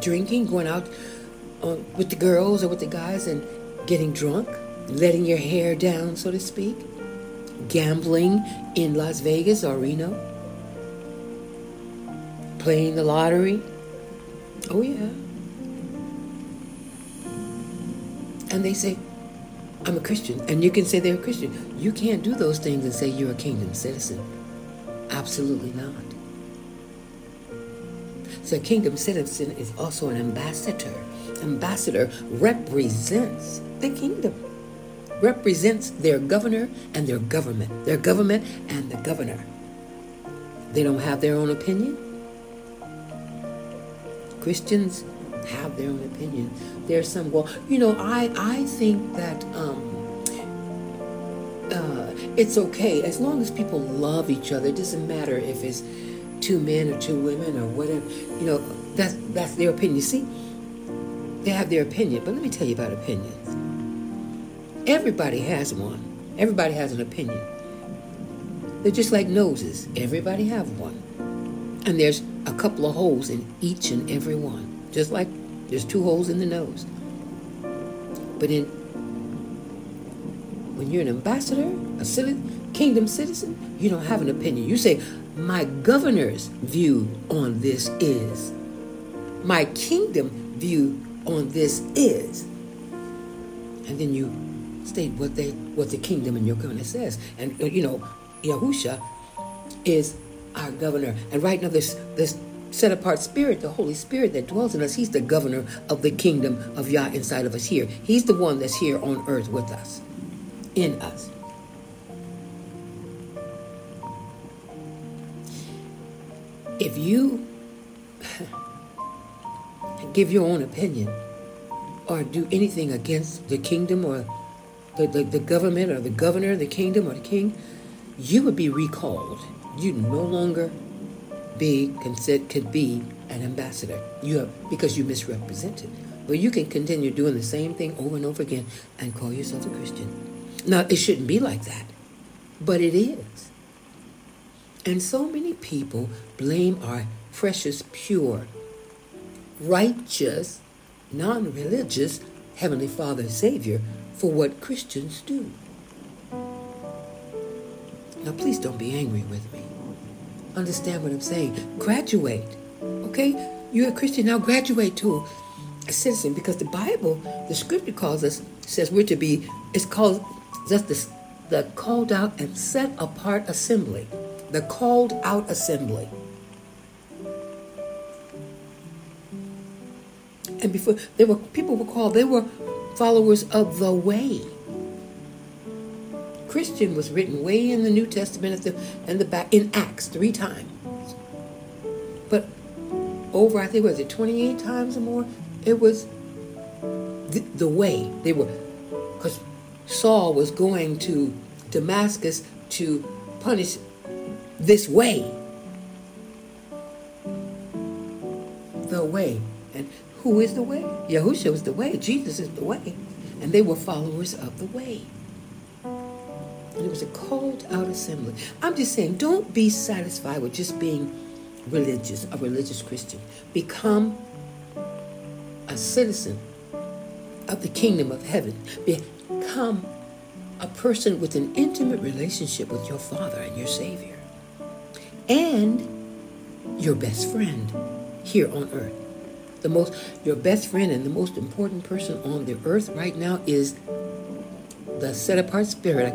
drinking, 0.01 0.47
going 0.47 0.67
out 0.67 0.87
uh, 1.63 1.75
with 1.95 2.09
the 2.09 2.15
girls 2.15 2.63
or 2.63 2.67
with 2.67 2.79
the 2.79 2.87
guys 2.87 3.27
and 3.27 3.45
getting 3.87 4.13
drunk, 4.13 4.47
letting 4.87 5.25
your 5.25 5.37
hair 5.37 5.75
down, 5.75 6.15
so 6.15 6.31
to 6.31 6.39
speak, 6.39 6.77
gambling 7.67 8.43
in 8.75 8.95
Las 8.95 9.19
Vegas 9.19 9.63
or 9.63 9.77
Reno, 9.77 10.13
playing 12.69 12.93
the 12.93 13.03
lottery. 13.03 13.59
Oh, 14.69 14.83
yeah. 14.83 15.09
And 18.51 18.63
they 18.63 18.75
say, 18.75 18.95
I'm 19.85 19.97
a 19.97 19.99
Christian. 19.99 20.39
And 20.41 20.63
you 20.63 20.69
can 20.69 20.85
say 20.85 20.99
they're 20.99 21.15
a 21.15 21.17
Christian. 21.17 21.51
You 21.79 21.91
can't 21.91 22.21
do 22.21 22.35
those 22.35 22.59
things 22.59 22.83
and 22.83 22.93
say 22.93 23.07
you're 23.07 23.31
a 23.31 23.41
kingdom 23.47 23.73
citizen. 23.73 24.23
Absolutely 25.09 25.71
not. 25.71 26.05
So, 28.43 28.59
kingdom 28.59 28.97
citizen 28.97 29.49
is 29.57 29.73
also 29.75 30.09
an 30.09 30.17
ambassador. 30.17 30.93
Ambassador 31.41 32.11
represents 32.29 33.61
the 33.79 33.89
kingdom, 33.89 34.35
represents 35.23 35.89
their 35.89 36.19
governor 36.19 36.69
and 36.93 37.07
their 37.07 37.17
government, 37.17 37.85
their 37.85 37.97
government 37.97 38.45
and 38.69 38.91
the 38.91 38.97
governor. 38.97 39.43
They 40.73 40.83
don't 40.83 40.99
have 40.99 41.19
their 41.19 41.33
own 41.33 41.49
opinion. 41.49 42.08
Christians 44.41 45.03
have 45.49 45.77
their 45.77 45.89
own 45.89 46.03
opinion. 46.13 46.51
There's 46.87 47.07
some 47.07 47.31
well, 47.31 47.49
you 47.67 47.79
know, 47.79 47.95
I 47.97 48.31
I 48.37 48.63
think 48.65 49.15
that 49.15 49.43
um, 49.55 50.23
uh, 51.71 52.11
it's 52.35 52.57
okay 52.57 53.01
as 53.03 53.19
long 53.19 53.41
as 53.41 53.51
people 53.51 53.79
love 53.79 54.29
each 54.29 54.51
other. 54.51 54.67
It 54.67 54.75
doesn't 54.75 55.07
matter 55.07 55.37
if 55.37 55.63
it's 55.63 55.83
two 56.41 56.59
men 56.59 56.93
or 56.93 56.99
two 56.99 57.19
women 57.19 57.57
or 57.57 57.67
whatever. 57.67 58.07
You 58.39 58.45
know, 58.45 58.57
that's 58.95 59.13
that's 59.33 59.55
their 59.55 59.69
opinion. 59.71 59.95
You 59.95 60.01
see, 60.01 60.27
they 61.43 61.51
have 61.51 61.69
their 61.69 61.83
opinion. 61.83 62.23
But 62.25 62.33
let 62.33 62.43
me 62.43 62.49
tell 62.49 62.67
you 62.67 62.73
about 62.73 62.93
opinions. 62.93 63.35
Everybody 64.87 65.39
has 65.41 65.73
one. 65.73 66.03
Everybody 66.37 66.73
has 66.73 66.91
an 66.91 67.01
opinion. 67.01 67.39
They're 68.81 68.91
just 68.91 69.11
like 69.11 69.27
noses. 69.27 69.87
Everybody 69.95 70.47
have 70.47 70.79
one. 70.79 71.03
And 71.85 71.99
there's 71.99 72.21
a 72.45 72.53
couple 72.53 72.85
of 72.85 72.95
holes 72.95 73.29
in 73.29 73.45
each 73.61 73.91
and 73.91 74.09
every 74.09 74.35
one. 74.35 74.87
Just 74.91 75.11
like 75.11 75.27
there's 75.69 75.85
two 75.85 76.03
holes 76.03 76.29
in 76.29 76.39
the 76.39 76.45
nose. 76.45 76.85
But 78.39 78.49
in 78.49 78.65
when 80.77 80.89
you're 80.91 81.01
an 81.01 81.09
ambassador, 81.09 81.69
a 81.99 82.05
citizen, 82.05 82.71
kingdom 82.73 83.07
citizen, 83.07 83.75
you 83.79 83.89
don't 83.89 84.05
have 84.05 84.21
an 84.21 84.29
opinion. 84.29 84.67
You 84.67 84.77
say, 84.77 85.01
my 85.35 85.65
governor's 85.65 86.47
view 86.47 87.09
on 87.29 87.59
this 87.59 87.89
is. 87.99 88.51
My 89.43 89.65
kingdom 89.65 90.29
view 90.57 91.05
on 91.25 91.49
this 91.49 91.81
is. 91.95 92.43
And 92.93 93.99
then 93.99 94.13
you 94.13 94.33
state 94.85 95.11
what 95.13 95.35
they 95.35 95.51
what 95.75 95.89
the 95.91 95.97
kingdom 95.97 96.35
and 96.35 96.47
your 96.47 96.55
governor 96.55 96.83
says. 96.83 97.19
And 97.37 97.61
uh, 97.61 97.65
you 97.65 97.83
know, 97.83 98.01
Yahusha 98.43 99.01
is 99.85 100.15
our 100.55 100.71
governor. 100.71 101.15
And 101.31 101.41
right 101.43 101.61
now 101.61 101.69
this 101.69 101.95
this 102.15 102.37
set 102.71 102.91
apart 102.91 103.19
spirit, 103.19 103.61
the 103.61 103.69
Holy 103.69 103.93
Spirit 103.93 104.33
that 104.33 104.47
dwells 104.47 104.75
in 104.75 104.81
us, 104.81 104.95
he's 104.95 105.09
the 105.09 105.21
governor 105.21 105.65
of 105.89 106.01
the 106.01 106.11
kingdom 106.11 106.73
of 106.77 106.89
Yah 106.89 107.07
inside 107.07 107.45
of 107.45 107.55
us 107.55 107.65
here. 107.65 107.85
He's 107.85 108.25
the 108.25 108.33
one 108.33 108.59
that's 108.59 108.75
here 108.75 109.03
on 109.03 109.23
earth 109.27 109.49
with 109.49 109.69
us, 109.71 110.01
in 110.75 111.01
us. 111.01 111.29
If 116.79 116.97
you 116.97 117.45
give 120.13 120.31
your 120.31 120.47
own 120.47 120.61
opinion 120.61 121.13
or 122.07 122.23
do 122.23 122.47
anything 122.51 122.91
against 122.91 123.49
the 123.49 123.57
kingdom 123.57 124.05
or 124.05 124.25
the, 124.97 125.07
the, 125.07 125.23
the 125.23 125.39
government 125.39 125.91
or 125.91 125.99
the 125.99 126.09
governor, 126.09 126.53
of 126.53 126.59
the 126.59 126.67
kingdom 126.67 127.07
or 127.07 127.13
the 127.13 127.19
king, 127.19 127.57
you 128.17 128.43
would 128.43 128.55
be 128.55 128.69
recalled. 128.69 129.39
You 129.77 129.93
no 129.93 130.21
longer 130.21 130.71
be 131.57 131.93
could 132.49 132.71
be 132.71 133.03
an 133.29 133.43
ambassador. 133.43 134.01
You 134.23 134.39
have 134.39 134.69
because 134.69 134.97
you 134.97 135.03
misrepresented. 135.03 135.89
But 136.27 136.39
you 136.39 136.51
can 136.51 136.67
continue 136.67 137.11
doing 137.11 137.33
the 137.33 137.43
same 137.43 137.73
thing 137.73 137.95
over 137.97 138.15
and 138.15 138.25
over 138.25 138.41
again 138.41 138.67
and 138.99 139.15
call 139.15 139.33
yourself 139.33 139.65
a 139.65 139.69
Christian. 139.69 140.07
Now 140.65 140.81
it 140.81 140.95
shouldn't 140.97 141.27
be 141.27 141.39
like 141.39 141.65
that, 141.65 141.85
but 142.61 142.81
it 142.81 142.93
is. 142.93 143.49
And 144.85 145.01
so 145.01 145.27
many 145.27 145.53
people 145.53 146.09
blame 146.37 146.79
our 146.83 147.05
precious, 147.33 147.83
pure, 147.91 148.47
righteous, 149.59 150.61
non-religious 151.11 152.21
Heavenly 152.55 152.87
Father 152.87 153.27
Savior 153.29 153.81
for 154.13 154.31
what 154.31 154.61
Christians 154.61 155.21
do. 155.21 155.51
Now, 158.29 158.35
please 158.35 158.59
don't 158.59 158.77
be 158.77 158.95
angry 158.95 159.23
with 159.23 159.51
me. 159.51 159.63
Understand 160.55 161.01
what 161.01 161.11
I'm 161.11 161.19
saying. 161.19 161.79
Graduate, 161.79 162.45
okay? 162.83 163.33
You're 163.71 163.89
a 163.89 163.91
Christian 163.91 164.27
now. 164.27 164.37
Graduate 164.37 164.95
to 164.97 165.25
a 165.87 165.91
citizen 165.91 166.35
because 166.35 166.57
the 166.57 166.65
Bible, 166.65 167.15
the 167.47 167.55
Scripture 167.55 167.91
calls 167.91 168.23
us 168.23 168.43
says 168.61 168.91
we're 168.91 169.03
to 169.07 169.15
be. 169.15 169.49
It's 169.73 169.87
called 169.87 170.23
just 170.67 170.87
the, 170.89 171.07
the 171.49 171.63
called 171.73 172.11
out 172.11 172.39
and 172.39 172.55
set 172.55 172.91
apart 172.99 173.49
assembly. 173.49 174.05
The 174.51 174.61
called 174.61 175.13
out 175.23 175.49
assembly. 175.49 176.07
And 180.61 180.71
before 180.71 180.97
there 181.17 181.25
were 181.25 181.37
people 181.37 181.77
were 181.77 181.91
called, 181.91 182.13
they 182.13 182.25
were 182.25 182.43
followers 182.95 183.49
of 183.49 183.79
the 183.79 183.91
way. 183.91 184.41
Christian 186.49 186.95
was 186.95 187.11
written 187.11 187.43
way 187.43 187.71
in 187.71 187.83
the 187.83 187.89
New 187.89 188.07
Testament 188.07 188.53
at 188.53 188.61
the 188.63 188.79
and 189.07 189.19
the 189.19 189.25
back 189.25 189.53
in 189.53 189.69
Acts 189.73 190.07
three 190.07 190.31
times. 190.31 191.15
But 192.29 192.47
over 193.33 193.59
I 193.59 193.67
think 193.67 193.85
was 193.85 193.99
it 193.99 194.09
28 194.09 194.59
times 194.59 194.97
or 194.97 195.01
more, 195.01 195.25
it 195.65 195.79
was 195.79 196.07
the, 196.81 197.43
the 197.55 197.67
way 197.67 198.11
they 198.23 198.33
were 198.33 198.51
because 199.17 199.39
Saul 199.85 200.33
was 200.33 200.49
going 200.49 200.97
to 200.99 201.33
Damascus 201.71 202.43
to 202.69 203.05
punish 203.41 203.77
this 204.59 204.87
way. 204.87 205.31
The 208.87 209.05
way. 209.05 209.41
And 209.73 209.89
who 210.23 210.39
is 210.39 210.55
the 210.55 210.63
way? 210.63 210.81
Yahushua 211.09 211.53
is 211.53 211.63
the 211.63 211.73
way. 211.73 211.97
Jesus 211.97 212.39
is 212.39 212.49
the 212.51 212.63
way. 212.63 212.95
And 213.41 213.51
they 213.51 213.61
were 213.61 213.75
followers 213.75 214.33
of 214.33 214.57
the 214.57 214.65
way. 214.65 215.01
It 216.89 216.93
was 216.93 217.03
a 217.03 217.05
called 217.05 217.67
out 217.69 217.85
assembly. 217.85 218.33
I'm 218.63 218.75
just 218.75 218.93
saying, 218.93 219.17
don't 219.17 219.53
be 219.53 219.69
satisfied 219.69 220.41
with 220.41 220.55
just 220.55 220.79
being 220.79 221.15
religious, 221.67 222.25
a 222.31 222.37
religious 222.37 222.81
Christian. 222.81 223.21
Become 223.53 224.17
a 225.67 225.77
citizen 225.77 226.39
of 227.47 227.61
the 227.61 227.67
kingdom 227.67 228.11
of 228.11 228.25
heaven. 228.25 228.59
Become 228.87 229.85
a 230.59 230.65
person 230.65 231.21
with 231.21 231.35
an 231.35 231.53
intimate 231.53 231.99
relationship 232.01 232.69
with 232.69 232.89
your 232.89 232.97
Father 232.97 233.37
and 233.37 233.55
your 233.55 233.67
Savior. 233.67 234.17
And 235.29 235.95
your 236.79 236.95
best 236.95 237.31
friend 237.31 237.71
here 238.23 238.51
on 238.51 238.67
earth 238.73 238.93
the 239.61 239.69
most 239.69 239.93
your 240.23 240.37
best 240.37 240.69
friend 240.69 240.89
and 240.89 241.05
the 241.05 241.09
most 241.09 241.35
important 241.35 241.83
person 241.83 242.17
on 242.23 242.45
the 242.45 242.57
earth 242.63 242.87
right 242.95 243.17
now 243.17 243.41
is 243.45 243.75
the 244.99 245.13
set 245.13 245.37
apart 245.37 245.65
spirit 245.65 246.13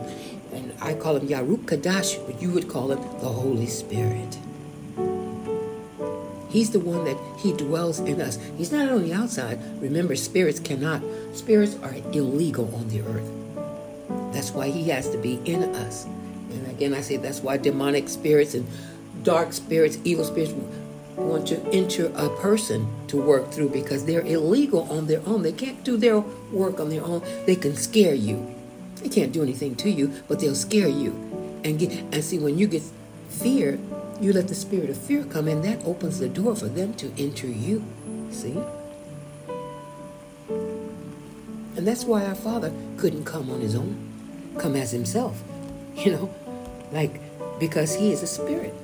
and 0.55 0.73
i 0.81 0.95
call 0.95 1.17
him 1.17 1.27
yaruk 1.29 1.65
kadash 1.67 2.25
but 2.27 2.41
you 2.41 2.51
would 2.51 2.69
call 2.69 2.93
him 2.93 3.01
the 3.21 3.29
holy 3.29 3.67
spirit 3.67 4.39
he's 6.49 6.71
the 6.71 6.81
one 6.81 7.05
that 7.05 7.19
he 7.39 7.53
dwells 7.53 7.99
in 8.01 8.21
us 8.21 8.39
he's 8.57 8.73
not 8.73 8.89
on 8.89 9.03
the 9.03 9.13
outside 9.13 9.59
remember 9.81 10.15
spirits 10.15 10.61
cannot 10.61 11.03
spirits 11.35 11.77
are 11.83 11.95
illegal 12.13 12.73
on 12.75 12.89
the 12.89 13.01
earth 13.03 13.31
that's 14.33 14.53
why 14.53 14.69
he 14.69 14.89
has 14.89 15.11
to 15.11 15.19
be 15.19 15.41
in 15.45 15.63
us 15.75 16.05
and 16.05 16.71
again 16.71 16.95
i 16.95 17.01
say 17.01 17.17
that's 17.17 17.41
why 17.41 17.57
demonic 17.57 18.09
spirits 18.09 18.55
and 18.55 18.67
dark 19.23 19.53
spirits 19.53 19.99
evil 20.05 20.25
spirits 20.25 20.55
want 21.17 21.47
to 21.49 21.61
enter 21.73 22.07
a 22.17 22.29
person 22.41 22.87
to 23.09 23.17
work 23.17 23.51
through 23.51 23.69
because 23.69 24.05
they're 24.05 24.27
illegal 24.27 24.91
on 24.91 25.07
their 25.07 25.23
own. 25.27 25.43
They 25.43 25.53
can't 25.53 25.83
do 25.85 25.97
their 25.97 26.21
work 26.21 26.81
on 26.81 26.89
their 26.89 27.05
own. 27.05 27.23
They 27.47 27.57
can 27.57 27.77
scare 27.77 28.15
you. 28.15 28.54
They 29.05 29.11
can't 29.11 29.33
do 29.33 29.43
anything 29.43 29.77
to 29.77 29.91
you, 29.91 30.15
but 30.29 30.41
they'll 30.41 30.55
scare 30.55 30.89
you. 30.89 31.11
And 31.63 31.79
get 31.79 31.93
and 31.93 32.25
see 32.25 32.39
when 32.39 32.57
you 32.59 32.67
get 32.67 32.83
fear, 33.29 33.79
you 34.19 34.33
let 34.33 34.49
the 34.49 34.55
spirit 34.55 34.89
of 34.89 34.97
fear 34.97 35.25
come 35.25 35.47
in, 35.47 35.61
that 35.61 35.85
opens 35.85 36.19
the 36.19 36.29
door 36.29 36.57
for 36.57 36.69
them 36.69 36.95
to 36.95 37.13
enter 37.19 37.47
you. 37.47 37.85
See? 38.31 38.59
And 41.77 41.87
that's 41.87 42.05
why 42.05 42.25
our 42.25 42.35
father 42.35 42.73
couldn't 42.97 43.27
come 43.27 43.51
on 43.51 43.61
his 43.61 43.75
own, 43.75 43.95
come 44.59 44.75
as 44.75 44.91
himself. 44.91 45.41
You 45.95 46.11
know, 46.11 46.35
like 46.91 47.21
because 47.61 47.95
he 47.95 48.11
is 48.11 48.21
a 48.25 48.27
spirit. 48.27 48.75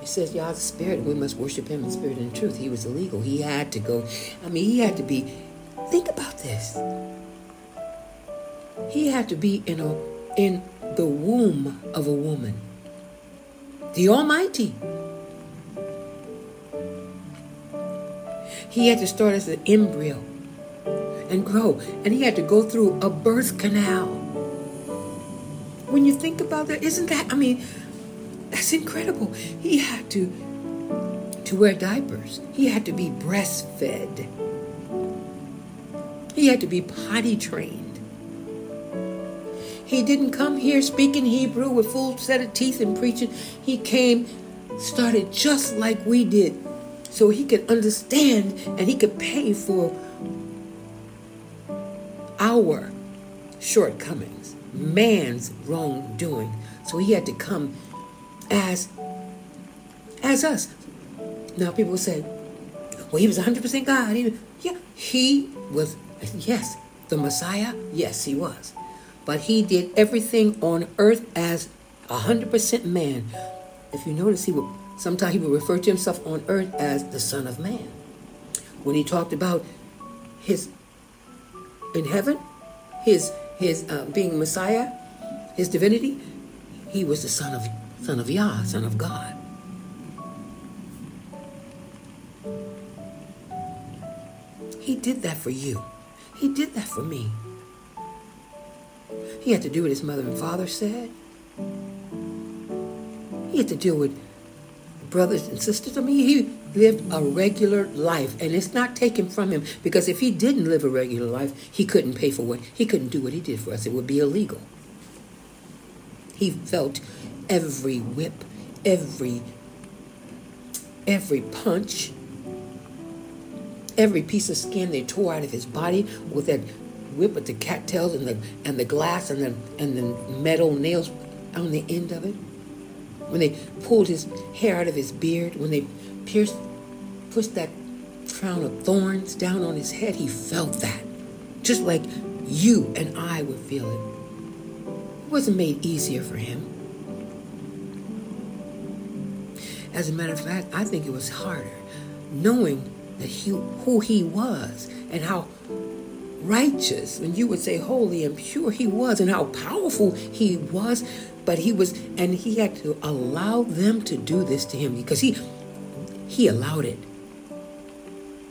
He 0.00 0.06
says, 0.06 0.34
"Yah 0.34 0.50
is 0.50 0.58
a 0.58 0.60
spirit, 0.60 1.02
we 1.02 1.14
must 1.14 1.36
worship 1.36 1.66
him 1.68 1.82
in 1.82 1.90
spirit 1.90 2.18
and 2.18 2.36
truth. 2.36 2.58
He 2.58 2.68
was 2.68 2.84
illegal. 2.84 3.22
He 3.22 3.40
had 3.40 3.72
to 3.72 3.80
go. 3.80 4.06
I 4.44 4.50
mean, 4.50 4.64
he 4.64 4.80
had 4.80 4.98
to 4.98 5.02
be, 5.02 5.32
think 5.90 6.10
about 6.10 6.36
this. 6.38 6.76
He 8.90 9.08
had 9.08 9.28
to 9.28 9.36
be 9.36 9.62
in 9.66 9.80
a 9.80 9.96
in 10.36 10.62
the 10.96 11.06
womb 11.06 11.80
of 11.94 12.06
a 12.06 12.12
woman. 12.12 12.60
The 13.94 14.08
Almighty. 14.08 14.74
He 18.68 18.88
had 18.88 18.98
to 18.98 19.06
start 19.06 19.34
as 19.34 19.48
an 19.48 19.62
embryo 19.66 20.22
and 21.30 21.44
grow. 21.44 21.80
And 22.04 22.12
he 22.12 22.22
had 22.22 22.36
to 22.36 22.42
go 22.42 22.62
through 22.62 23.00
a 23.00 23.10
birth 23.10 23.58
canal. 23.58 24.06
When 25.88 26.04
you 26.04 26.14
think 26.14 26.40
about 26.40 26.66
that, 26.68 26.82
isn't 26.82 27.06
that, 27.06 27.32
I 27.32 27.36
mean, 27.36 27.64
that's 28.50 28.72
incredible. 28.72 29.32
He 29.32 29.78
had 29.78 30.10
to 30.10 30.32
to 31.44 31.56
wear 31.56 31.74
diapers. 31.74 32.40
He 32.52 32.66
had 32.66 32.84
to 32.86 32.92
be 32.92 33.08
breastfed. 33.08 34.26
He 36.34 36.48
had 36.48 36.60
to 36.60 36.66
be 36.66 36.82
potty 36.82 37.36
trained. 37.36 37.85
He 39.86 40.02
didn't 40.02 40.32
come 40.32 40.56
here 40.56 40.82
speaking 40.82 41.24
Hebrew 41.24 41.70
with 41.70 41.92
full 41.92 42.18
set 42.18 42.40
of 42.40 42.52
teeth 42.52 42.80
and 42.80 42.98
preaching. 42.98 43.32
He 43.62 43.78
came, 43.78 44.26
started 44.80 45.32
just 45.32 45.76
like 45.76 46.04
we 46.04 46.24
did, 46.24 46.58
so 47.08 47.30
he 47.30 47.44
could 47.44 47.70
understand 47.70 48.58
and 48.66 48.80
he 48.80 48.96
could 48.96 49.16
pay 49.16 49.52
for 49.52 49.96
our 52.40 52.90
shortcomings, 53.60 54.56
man's 54.72 55.52
wrongdoing. 55.64 56.52
So 56.84 56.98
he 56.98 57.12
had 57.12 57.24
to 57.26 57.32
come 57.32 57.74
as 58.50 58.88
as 60.22 60.42
us. 60.42 60.68
Now 61.56 61.70
people 61.70 61.96
say, 61.96 62.22
well, 63.12 63.20
he 63.20 63.28
was 63.28 63.38
100% 63.38 63.86
God. 63.86 64.16
He, 64.16 64.34
yeah, 64.62 64.76
he 64.96 65.48
was, 65.70 65.96
yes, 66.34 66.76
the 67.08 67.16
Messiah. 67.16 67.72
Yes, 67.92 68.24
he 68.24 68.34
was. 68.34 68.72
But 69.26 69.40
he 69.40 69.60
did 69.60 69.90
everything 69.98 70.56
on 70.62 70.86
earth 70.98 71.26
as 71.36 71.68
100% 72.08 72.84
man. 72.84 73.26
If 73.92 74.06
you 74.06 74.14
notice, 74.14 74.44
he 74.44 74.52
would 74.52 74.72
sometimes 74.98 75.34
he 75.34 75.38
would 75.38 75.50
refer 75.50 75.78
to 75.78 75.90
himself 75.90 76.24
on 76.26 76.44
earth 76.48 76.72
as 76.74 77.10
the 77.10 77.20
Son 77.20 77.46
of 77.46 77.58
Man. 77.58 77.90
When 78.84 78.94
he 78.94 79.04
talked 79.04 79.32
about 79.32 79.64
his 80.40 80.68
in 81.94 82.06
heaven, 82.06 82.38
his 83.04 83.32
his 83.58 83.84
uh, 83.90 84.06
being 84.14 84.38
Messiah, 84.38 84.92
his 85.56 85.68
divinity, 85.68 86.20
he 86.88 87.04
was 87.04 87.22
the 87.22 87.28
son 87.28 87.52
of 87.52 87.66
son 88.04 88.20
of 88.20 88.30
Yah, 88.30 88.62
son 88.62 88.84
of 88.84 88.96
God. 88.96 89.34
He 94.80 94.94
did 94.94 95.22
that 95.22 95.36
for 95.36 95.50
you. 95.50 95.82
He 96.36 96.52
did 96.54 96.74
that 96.74 96.86
for 96.86 97.02
me. 97.02 97.32
He 99.40 99.52
had 99.52 99.62
to 99.62 99.68
do 99.68 99.82
what 99.82 99.90
his 99.90 100.02
mother 100.02 100.22
and 100.22 100.36
father 100.36 100.66
said. 100.66 101.10
He 103.50 103.58
had 103.58 103.68
to 103.68 103.76
deal 103.76 103.96
with 103.96 104.18
brothers 105.10 105.48
and 105.48 105.60
sisters. 105.62 105.96
I 105.96 106.00
mean, 106.00 106.26
he 106.26 106.50
lived 106.74 107.12
a 107.12 107.22
regular 107.22 107.86
life, 107.86 108.40
and 108.40 108.52
it's 108.52 108.74
not 108.74 108.96
taken 108.96 109.28
from 109.28 109.50
him 109.50 109.64
because 109.82 110.08
if 110.08 110.20
he 110.20 110.30
didn't 110.30 110.64
live 110.64 110.84
a 110.84 110.88
regular 110.88 111.26
life, 111.26 111.72
he 111.72 111.84
couldn't 111.84 112.14
pay 112.14 112.30
for 112.30 112.42
what 112.42 112.60
he 112.60 112.84
couldn't 112.84 113.08
do 113.08 113.20
what 113.20 113.32
he 113.32 113.40
did 113.40 113.60
for 113.60 113.72
us. 113.72 113.86
It 113.86 113.92
would 113.92 114.06
be 114.06 114.18
illegal. 114.18 114.60
He 116.34 116.50
felt 116.50 117.00
every 117.48 117.98
whip, 117.98 118.44
every 118.84 119.42
every 121.06 121.40
punch, 121.40 122.10
every 123.96 124.22
piece 124.22 124.50
of 124.50 124.56
skin 124.56 124.90
they 124.90 125.02
tore 125.02 125.34
out 125.34 125.44
of 125.44 125.52
his 125.52 125.64
body 125.64 126.02
with 126.30 126.46
that 126.46 126.60
whip 127.16 127.34
with 127.34 127.46
the 127.46 127.54
cattails 127.54 128.14
and 128.14 128.26
the 128.26 128.36
and 128.64 128.78
the 128.78 128.84
glass 128.84 129.30
and 129.30 129.42
the 129.42 129.54
and 129.82 129.96
the 129.96 130.38
metal 130.38 130.74
nails 130.74 131.10
on 131.54 131.70
the 131.70 131.84
end 131.88 132.12
of 132.12 132.24
it. 132.24 132.34
When 133.28 133.40
they 133.40 133.58
pulled 133.84 134.08
his 134.08 134.26
hair 134.54 134.76
out 134.76 134.86
of 134.86 134.94
his 134.94 135.12
beard, 135.12 135.56
when 135.56 135.70
they 135.70 135.86
pierced 136.26 136.56
pushed 137.30 137.54
that 137.54 137.70
crown 138.32 138.62
of 138.62 138.82
thorns 138.82 139.34
down 139.34 139.62
on 139.62 139.76
his 139.76 139.92
head, 139.92 140.14
he 140.14 140.28
felt 140.28 140.74
that. 140.80 141.02
Just 141.62 141.82
like 141.82 142.02
you 142.46 142.92
and 142.96 143.16
I 143.18 143.42
would 143.42 143.58
feel 143.58 143.90
it. 143.90 144.86
It 145.26 145.32
wasn't 145.32 145.56
made 145.56 145.84
easier 145.84 146.22
for 146.22 146.36
him. 146.36 146.72
As 149.92 150.08
a 150.08 150.12
matter 150.12 150.34
of 150.34 150.40
fact, 150.40 150.68
I 150.72 150.84
think 150.84 151.06
it 151.06 151.12
was 151.12 151.30
harder 151.30 151.70
knowing 152.30 152.92
that 153.18 153.28
he, 153.28 153.50
who 153.50 154.00
he 154.00 154.22
was 154.22 154.90
and 155.10 155.22
how 155.22 155.48
righteous, 156.42 157.18
and 157.18 157.36
you 157.36 157.46
would 157.46 157.60
say 157.60 157.78
holy 157.78 158.24
and 158.24 158.36
pure 158.36 158.70
he 158.70 158.86
was, 158.86 159.20
and 159.20 159.30
how 159.30 159.44
powerful 159.44 160.12
he 160.12 160.56
was. 160.56 161.04
But 161.44 161.60
he 161.60 161.72
was, 161.72 161.92
and 162.16 162.34
he 162.34 162.56
had 162.56 162.76
to 162.76 162.96
allow 163.02 163.62
them 163.62 164.02
to 164.02 164.16
do 164.16 164.44
this 164.44 164.64
to 164.66 164.76
him 164.76 164.96
because 164.96 165.20
he 165.20 165.36
he 166.28 166.48
allowed 166.48 166.84
it. 166.84 166.98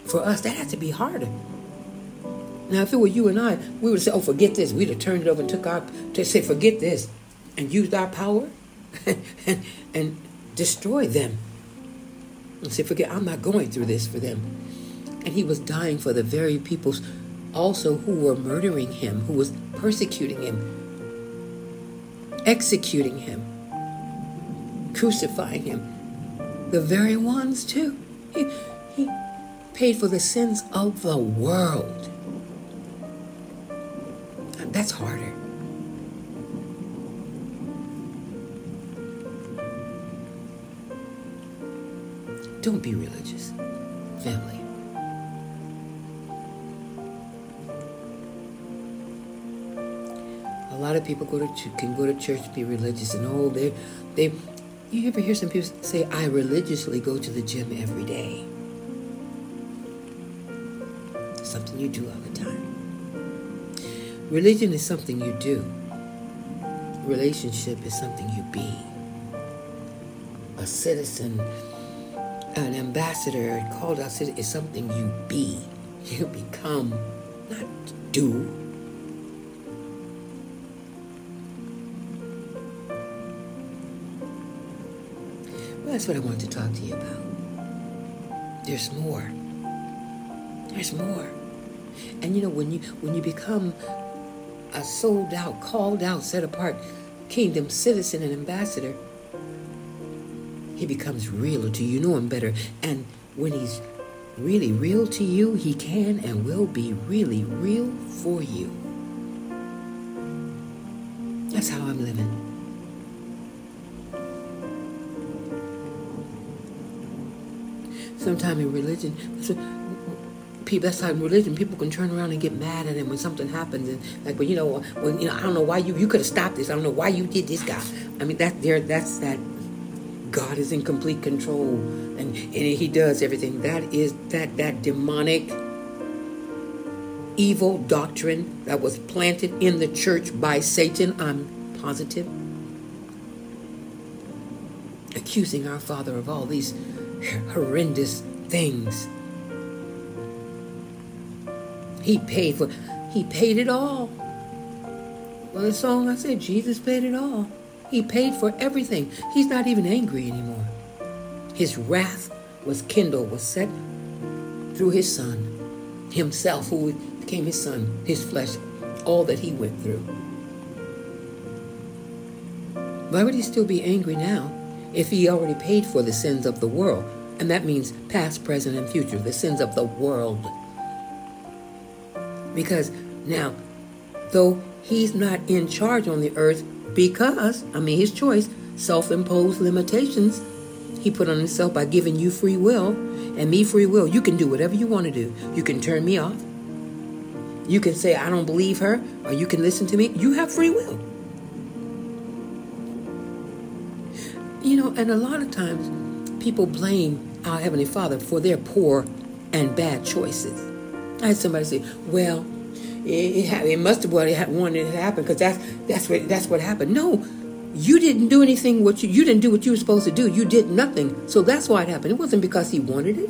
For 0.06 0.22
us, 0.22 0.42
that 0.42 0.56
had 0.56 0.70
to 0.70 0.78
be 0.78 0.92
harder. 0.92 1.30
Now, 2.70 2.82
if 2.82 2.94
it 2.94 2.98
were 2.98 3.08
you 3.08 3.28
and 3.28 3.40
I, 3.40 3.58
we 3.82 3.92
would 3.92 4.02
say, 4.02 4.12
"Oh, 4.12 4.22
forget 4.22 4.56
this." 4.56 4.72
We'd 4.74 4.90
have 4.90 5.00
turned 5.00 5.24
it 5.24 5.28
over 5.28 5.42
and 5.42 5.50
took 5.50 5.68
our 5.68 5.84
to 6.14 6.26
say, 6.26 6.42
"Forget 6.42 6.80
this," 6.80 7.08
and 7.58 7.72
used 7.72 7.94
our 7.94 8.08
power 8.08 8.50
and 9.06 9.64
and 9.94 10.18
destroy 10.56 11.08
them. 11.08 11.38
And 12.62 12.72
say, 12.72 12.84
"Forget, 12.84 13.12
I'm 13.12 13.26
not 13.26 13.42
going 13.42 13.70
through 13.72 13.86
this 13.86 14.08
for 14.08 14.20
them." 14.20 14.42
And 15.26 15.34
he 15.34 15.44
was 15.44 15.60
dying 15.60 15.98
for 15.98 16.14
the 16.14 16.24
very 16.24 16.58
peoples 16.60 17.02
also 17.56 17.98
who 17.98 18.16
were 18.16 18.36
murdering 18.36 18.92
him, 18.92 19.22
who 19.22 19.34
was 19.34 19.54
persecuting 19.74 20.42
him, 20.44 20.60
executing 22.46 23.20
him, 23.20 23.42
crucifying 24.94 25.64
him. 25.64 25.92
The 26.72 26.82
very 26.82 27.16
ones, 27.16 27.64
too. 27.64 27.98
He, 28.34 28.50
he 28.96 29.10
paid 29.74 29.98
for 29.98 30.08
the 30.08 30.20
sins 30.20 30.64
of 30.74 31.02
the 31.02 31.18
world. 31.18 32.12
That's 34.72 34.92
harder. 34.92 35.32
Don't 42.62 42.82
be 42.82 42.94
religious, 42.96 43.52
family. 44.22 44.65
A 50.76 50.78
lot 50.78 50.98
of 50.98 51.06
people 51.06 51.26
go 51.26 51.40
to 51.40 51.70
can 51.78 51.96
go 51.96 52.06
to 52.06 52.14
church, 52.16 52.54
be 52.54 52.66
religious, 52.66 53.14
and 53.14 53.26
oh, 53.26 53.48
they 53.48 53.72
they. 54.16 54.34
You 54.92 55.08
ever 55.08 55.22
hear 55.22 55.34
some 55.34 55.48
people 55.48 55.70
say, 55.82 56.04
"I 56.12 56.26
religiously 56.26 57.00
go 57.00 57.18
to 57.18 57.32
the 57.32 57.42
gym 57.42 57.72
every 57.82 58.04
day." 58.04 58.44
Something 61.44 61.80
you 61.80 61.88
do 61.88 62.04
all 62.10 62.20
the 62.28 62.36
time. 62.38 62.76
Religion 64.30 64.74
is 64.74 64.86
something 64.86 65.22
you 65.22 65.32
do. 65.40 65.64
Relationship 67.06 67.80
is 67.86 67.98
something 67.98 68.28
you 68.36 68.44
be. 68.52 68.76
A 70.58 70.68
citizen, 70.68 71.40
an 72.58 72.76
ambassador, 72.76 73.66
called 73.80 74.02
out 74.02 74.12
citizen 74.12 74.38
is 74.38 74.48
something 74.48 74.92
you 74.92 75.14
be. 75.30 75.58
You 76.06 76.28
become, 76.28 76.94
not 77.50 77.66
do. 78.12 78.65
That's 85.96 86.10
what 86.10 86.18
I 86.18 86.20
wanted 86.20 86.42
to 86.42 86.50
talk 86.50 86.74
to 86.74 86.82
you 86.82 86.94
about. 86.94 88.66
There's 88.66 88.92
more. 88.92 89.32
There's 90.68 90.92
more. 90.92 91.32
And 92.22 92.36
you 92.36 92.42
know, 92.42 92.50
when 92.50 92.70
you 92.70 92.80
when 93.00 93.16
you 93.16 93.22
become 93.22 93.74
a 94.74 94.84
sold 94.84 95.34
out, 95.34 95.62
called 95.62 96.04
out, 96.04 96.22
set 96.24 96.44
apart 96.44 96.76
kingdom 97.30 97.70
citizen 97.70 98.24
and 98.24 98.34
ambassador, 98.34 98.94
he 100.76 100.86
becomes 100.86 101.30
realer 101.30 101.70
to 101.70 101.82
you. 101.82 102.02
You 102.02 102.06
know 102.06 102.18
him 102.18 102.28
better. 102.28 102.54
And 102.84 103.06
when 103.38 103.54
he's 103.54 103.80
really 104.38 104.74
real 104.74 105.08
to 105.08 105.24
you, 105.24 105.54
he 105.54 105.74
can 105.74 106.20
and 106.26 106.44
will 106.44 106.66
be 106.66 106.92
really 106.92 107.46
real 107.46 107.90
for 108.22 108.44
you. 108.44 108.70
That's 111.54 111.70
how 111.70 111.80
I'm 111.80 112.04
living. 112.04 112.45
Sometime 118.26 118.60
in 118.60 118.74
religion, 118.74 119.16
people 120.66 120.90
that's 120.90 121.00
how 121.00 121.12
in 121.12 121.20
religion 121.22 121.56
people 121.56 121.78
can 121.78 121.92
turn 121.92 122.10
around 122.10 122.32
and 122.32 122.42
get 122.42 122.54
mad 122.54 122.88
at 122.88 122.96
him 122.96 123.08
when 123.08 123.20
something 123.20 123.48
happens 123.48 123.88
and 123.88 124.26
like 124.26 124.38
well 124.40 124.48
you 124.48 124.56
know 124.56 124.80
when 125.04 125.22
you 125.22 125.28
know 125.28 125.36
I 125.36 125.42
don't 125.44 125.54
know 125.54 125.62
why 125.62 125.78
you 125.78 125.96
you 125.96 126.08
could 126.08 126.22
have 126.22 126.28
stopped 126.28 126.56
this 126.56 126.72
I 126.72 126.74
don't 126.74 126.82
know 126.82 126.90
why 126.90 127.10
you 127.10 127.28
did 127.28 127.48
this 127.48 127.62
guy 127.62 127.84
I 128.20 128.24
mean 128.24 128.38
that 128.38 128.64
there 128.64 128.80
that's 128.80 129.20
that 129.20 129.38
God 130.32 130.58
is 130.58 130.72
in 130.72 130.82
complete 130.82 131.22
control 131.22 131.76
and, 132.18 132.36
and 132.36 132.54
he 132.54 132.88
does 132.88 133.22
everything. 133.22 133.62
That 133.62 133.84
is 133.94 134.14
that 134.30 134.58
that 134.58 134.82
demonic 134.82 135.50
evil 137.38 137.78
doctrine 137.78 138.64
that 138.66 138.82
was 138.82 138.98
planted 138.98 139.52
in 139.62 139.80
the 139.80 139.88
church 139.88 140.40
by 140.40 140.60
Satan 140.62 141.16
I'm 141.22 141.78
positive 141.80 142.28
accusing 145.16 145.68
our 145.68 145.80
father 145.80 146.18
of 146.18 146.28
all 146.28 146.46
these 146.46 146.74
horrendous 147.54 148.22
things 148.48 149.08
he 152.06 152.20
paid 152.20 152.56
for 152.56 152.70
he 153.12 153.24
paid 153.26 153.58
it 153.58 153.68
all. 153.68 154.10
Well 155.54 155.64
the 155.64 155.74
song 155.74 156.08
I 156.08 156.16
said, 156.16 156.40
Jesus 156.40 156.78
paid 156.80 157.04
it 157.04 157.16
all. 157.16 157.50
He 157.90 158.02
paid 158.04 158.36
for 158.36 158.54
everything. 158.60 159.12
He's 159.34 159.48
not 159.48 159.68
even 159.68 159.86
angry 159.86 160.30
anymore. 160.30 160.66
His 161.56 161.78
wrath 161.78 162.30
was 162.66 162.82
kindled, 162.84 163.32
was 163.32 163.42
set 163.42 163.70
through 164.76 164.90
his 164.92 165.14
son, 165.14 166.10
himself 166.12 166.70
who 166.70 166.94
became 167.22 167.46
his 167.46 167.62
son, 167.62 168.04
his 168.06 168.24
flesh, 168.24 168.56
all 169.06 169.24
that 169.24 169.40
he 169.40 169.52
went 169.54 169.82
through. 169.82 170.04
Why 173.10 173.24
would 173.24 173.34
he 173.34 173.42
still 173.42 173.66
be 173.66 173.82
angry 173.82 174.16
now 174.16 174.52
if 174.96 175.10
he 175.10 175.30
already 175.30 175.56
paid 175.56 175.86
for 175.86 176.02
the 176.02 176.14
sins 176.14 176.46
of 176.46 176.60
the 176.60 176.68
world? 176.68 177.06
And 177.40 177.52
that 177.52 177.66
means 177.66 177.92
past, 178.10 178.44
present, 178.44 178.78
and 178.78 178.88
future, 178.88 179.20
the 179.20 179.34
sins 179.34 179.60
of 179.60 179.76
the 179.76 179.84
world. 179.84 180.46
Because 182.56 182.92
now, 183.26 183.54
though 184.32 184.62
he's 184.82 185.14
not 185.14 185.42
in 185.48 185.68
charge 185.68 186.08
on 186.08 186.22
the 186.22 186.36
earth, 186.38 186.64
because, 186.94 187.64
I 187.74 187.80
mean, 187.80 188.00
his 188.00 188.14
choice, 188.14 188.50
self 188.78 189.12
imposed 189.12 189.60
limitations, 189.60 190.42
he 191.02 191.12
put 191.12 191.30
on 191.30 191.38
himself 191.38 191.74
by 191.74 191.86
giving 191.86 192.16
you 192.16 192.32
free 192.32 192.58
will 192.58 192.88
and 193.38 193.52
me 193.52 193.64
free 193.64 193.86
will. 193.86 194.08
You 194.08 194.22
can 194.22 194.38
do 194.38 194.48
whatever 194.48 194.74
you 194.74 194.88
want 194.88 195.06
to 195.06 195.12
do. 195.12 195.34
You 195.54 195.64
can 195.64 195.82
turn 195.82 196.06
me 196.06 196.18
off. 196.18 196.42
You 197.68 197.80
can 197.82 197.96
say, 197.96 198.16
I 198.16 198.30
don't 198.30 198.46
believe 198.46 198.80
her, 198.80 199.02
or 199.26 199.34
you 199.34 199.46
can 199.46 199.62
listen 199.62 199.88
to 199.88 199.98
me. 199.98 200.08
You 200.08 200.34
have 200.34 200.52
free 200.52 200.70
will. 200.70 201.00
And 204.98 205.12
a 205.12 205.16
lot 205.16 205.42
of 205.42 205.52
times 205.52 206.44
people 206.44 206.66
blame 206.66 207.42
our 207.46 207.60
Heavenly 207.60 207.86
Father 207.86 208.20
for 208.20 208.40
their 208.40 208.58
poor 208.58 209.06
and 209.54 209.76
bad 209.76 210.06
choices. 210.06 210.62
I 211.22 211.28
had 211.28 211.38
somebody 211.38 211.66
say, 211.66 211.84
well, 212.08 212.46
it, 213.06 213.10
it, 213.10 213.66
it 213.66 213.80
must 213.80 214.04
have 214.04 214.12
wanted 214.12 214.32
it 214.32 214.92
to 214.92 214.98
happen 214.98 215.24
because 215.24 215.38
that's, 215.38 215.58
that's, 215.88 216.10
what, 216.10 216.28
that's 216.28 216.48
what 216.48 216.62
happened. 216.62 216.94
No, 216.94 217.26
you 217.74 218.00
didn't 218.00 218.30
do 218.30 218.42
anything 218.42 218.84
what 218.84 219.04
you, 219.04 219.10
you 219.10 219.26
didn't 219.26 219.42
do 219.42 219.52
what 219.52 219.66
you 219.66 219.72
were 219.72 219.78
supposed 219.78 220.06
to 220.06 220.12
do. 220.12 220.28
You 220.28 220.46
did 220.46 220.70
nothing. 220.70 221.28
So 221.28 221.42
that's 221.42 221.68
why 221.68 221.84
it 221.84 221.90
happened. 221.90 222.12
It 222.12 222.20
wasn't 222.20 222.42
because 222.42 222.72
he 222.72 222.80
wanted 222.80 223.18
it. 223.18 223.30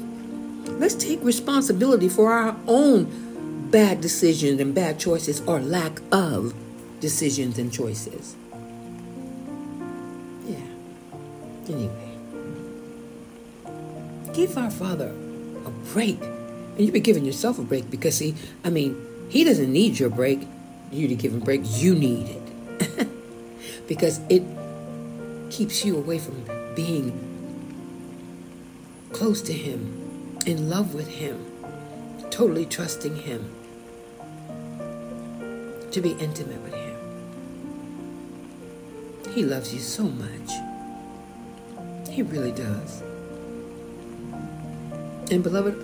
Let's 0.80 0.96
take 0.96 1.24
responsibility 1.24 2.10
for 2.10 2.32
our 2.32 2.56
own 2.68 3.70
bad 3.72 4.02
decisions 4.02 4.60
and 4.60 4.74
bad 4.76 5.00
choices 5.00 5.42
or 5.42 5.60
lack 5.60 6.00
of 6.12 6.54
decisions 7.00 7.58
and 7.58 7.72
choices. 7.72 8.36
Anyway, 11.68 12.18
give 14.34 14.58
our 14.58 14.72
Father 14.72 15.14
a 15.66 15.70
break. 15.94 16.22
And 16.22 16.86
you 16.86 16.92
be 16.92 17.00
giving 17.00 17.26
yourself 17.26 17.58
a 17.58 17.64
break 17.64 17.90
because, 17.90 18.16
see, 18.16 18.36
I 18.64 18.70
mean, 18.70 18.96
He 19.30 19.44
doesn't 19.44 19.72
need 19.72 19.98
your 19.98 20.10
break, 20.10 20.42
you 20.92 21.08
to 21.08 21.16
give 21.16 21.34
Him 21.34 21.40
break. 21.40 21.62
You 21.64 21.96
need 21.96 22.28
it. 22.30 23.08
because 23.88 24.20
it 24.30 24.44
keeps 25.50 25.86
you 25.86 25.98
away 25.98 26.20
from 26.20 26.44
being 26.76 27.14
close 29.14 29.42
to 29.44 29.54
Him, 29.54 30.38
in 30.46 30.70
love 30.70 30.94
with 30.94 31.08
Him, 31.08 31.46
totally 32.30 32.66
trusting 32.66 33.16
Him 33.16 33.50
to 35.92 36.02
be 36.02 36.12
intimate 36.12 36.62
with 36.62 36.74
Him. 36.74 36.96
He 39.34 39.44
loves 39.44 39.74
you 39.74 39.80
so 39.80 40.04
much. 40.04 40.52
He 42.16 42.22
really 42.22 42.54
does. 42.54 43.02
And 45.30 45.44
beloved, 45.44 45.76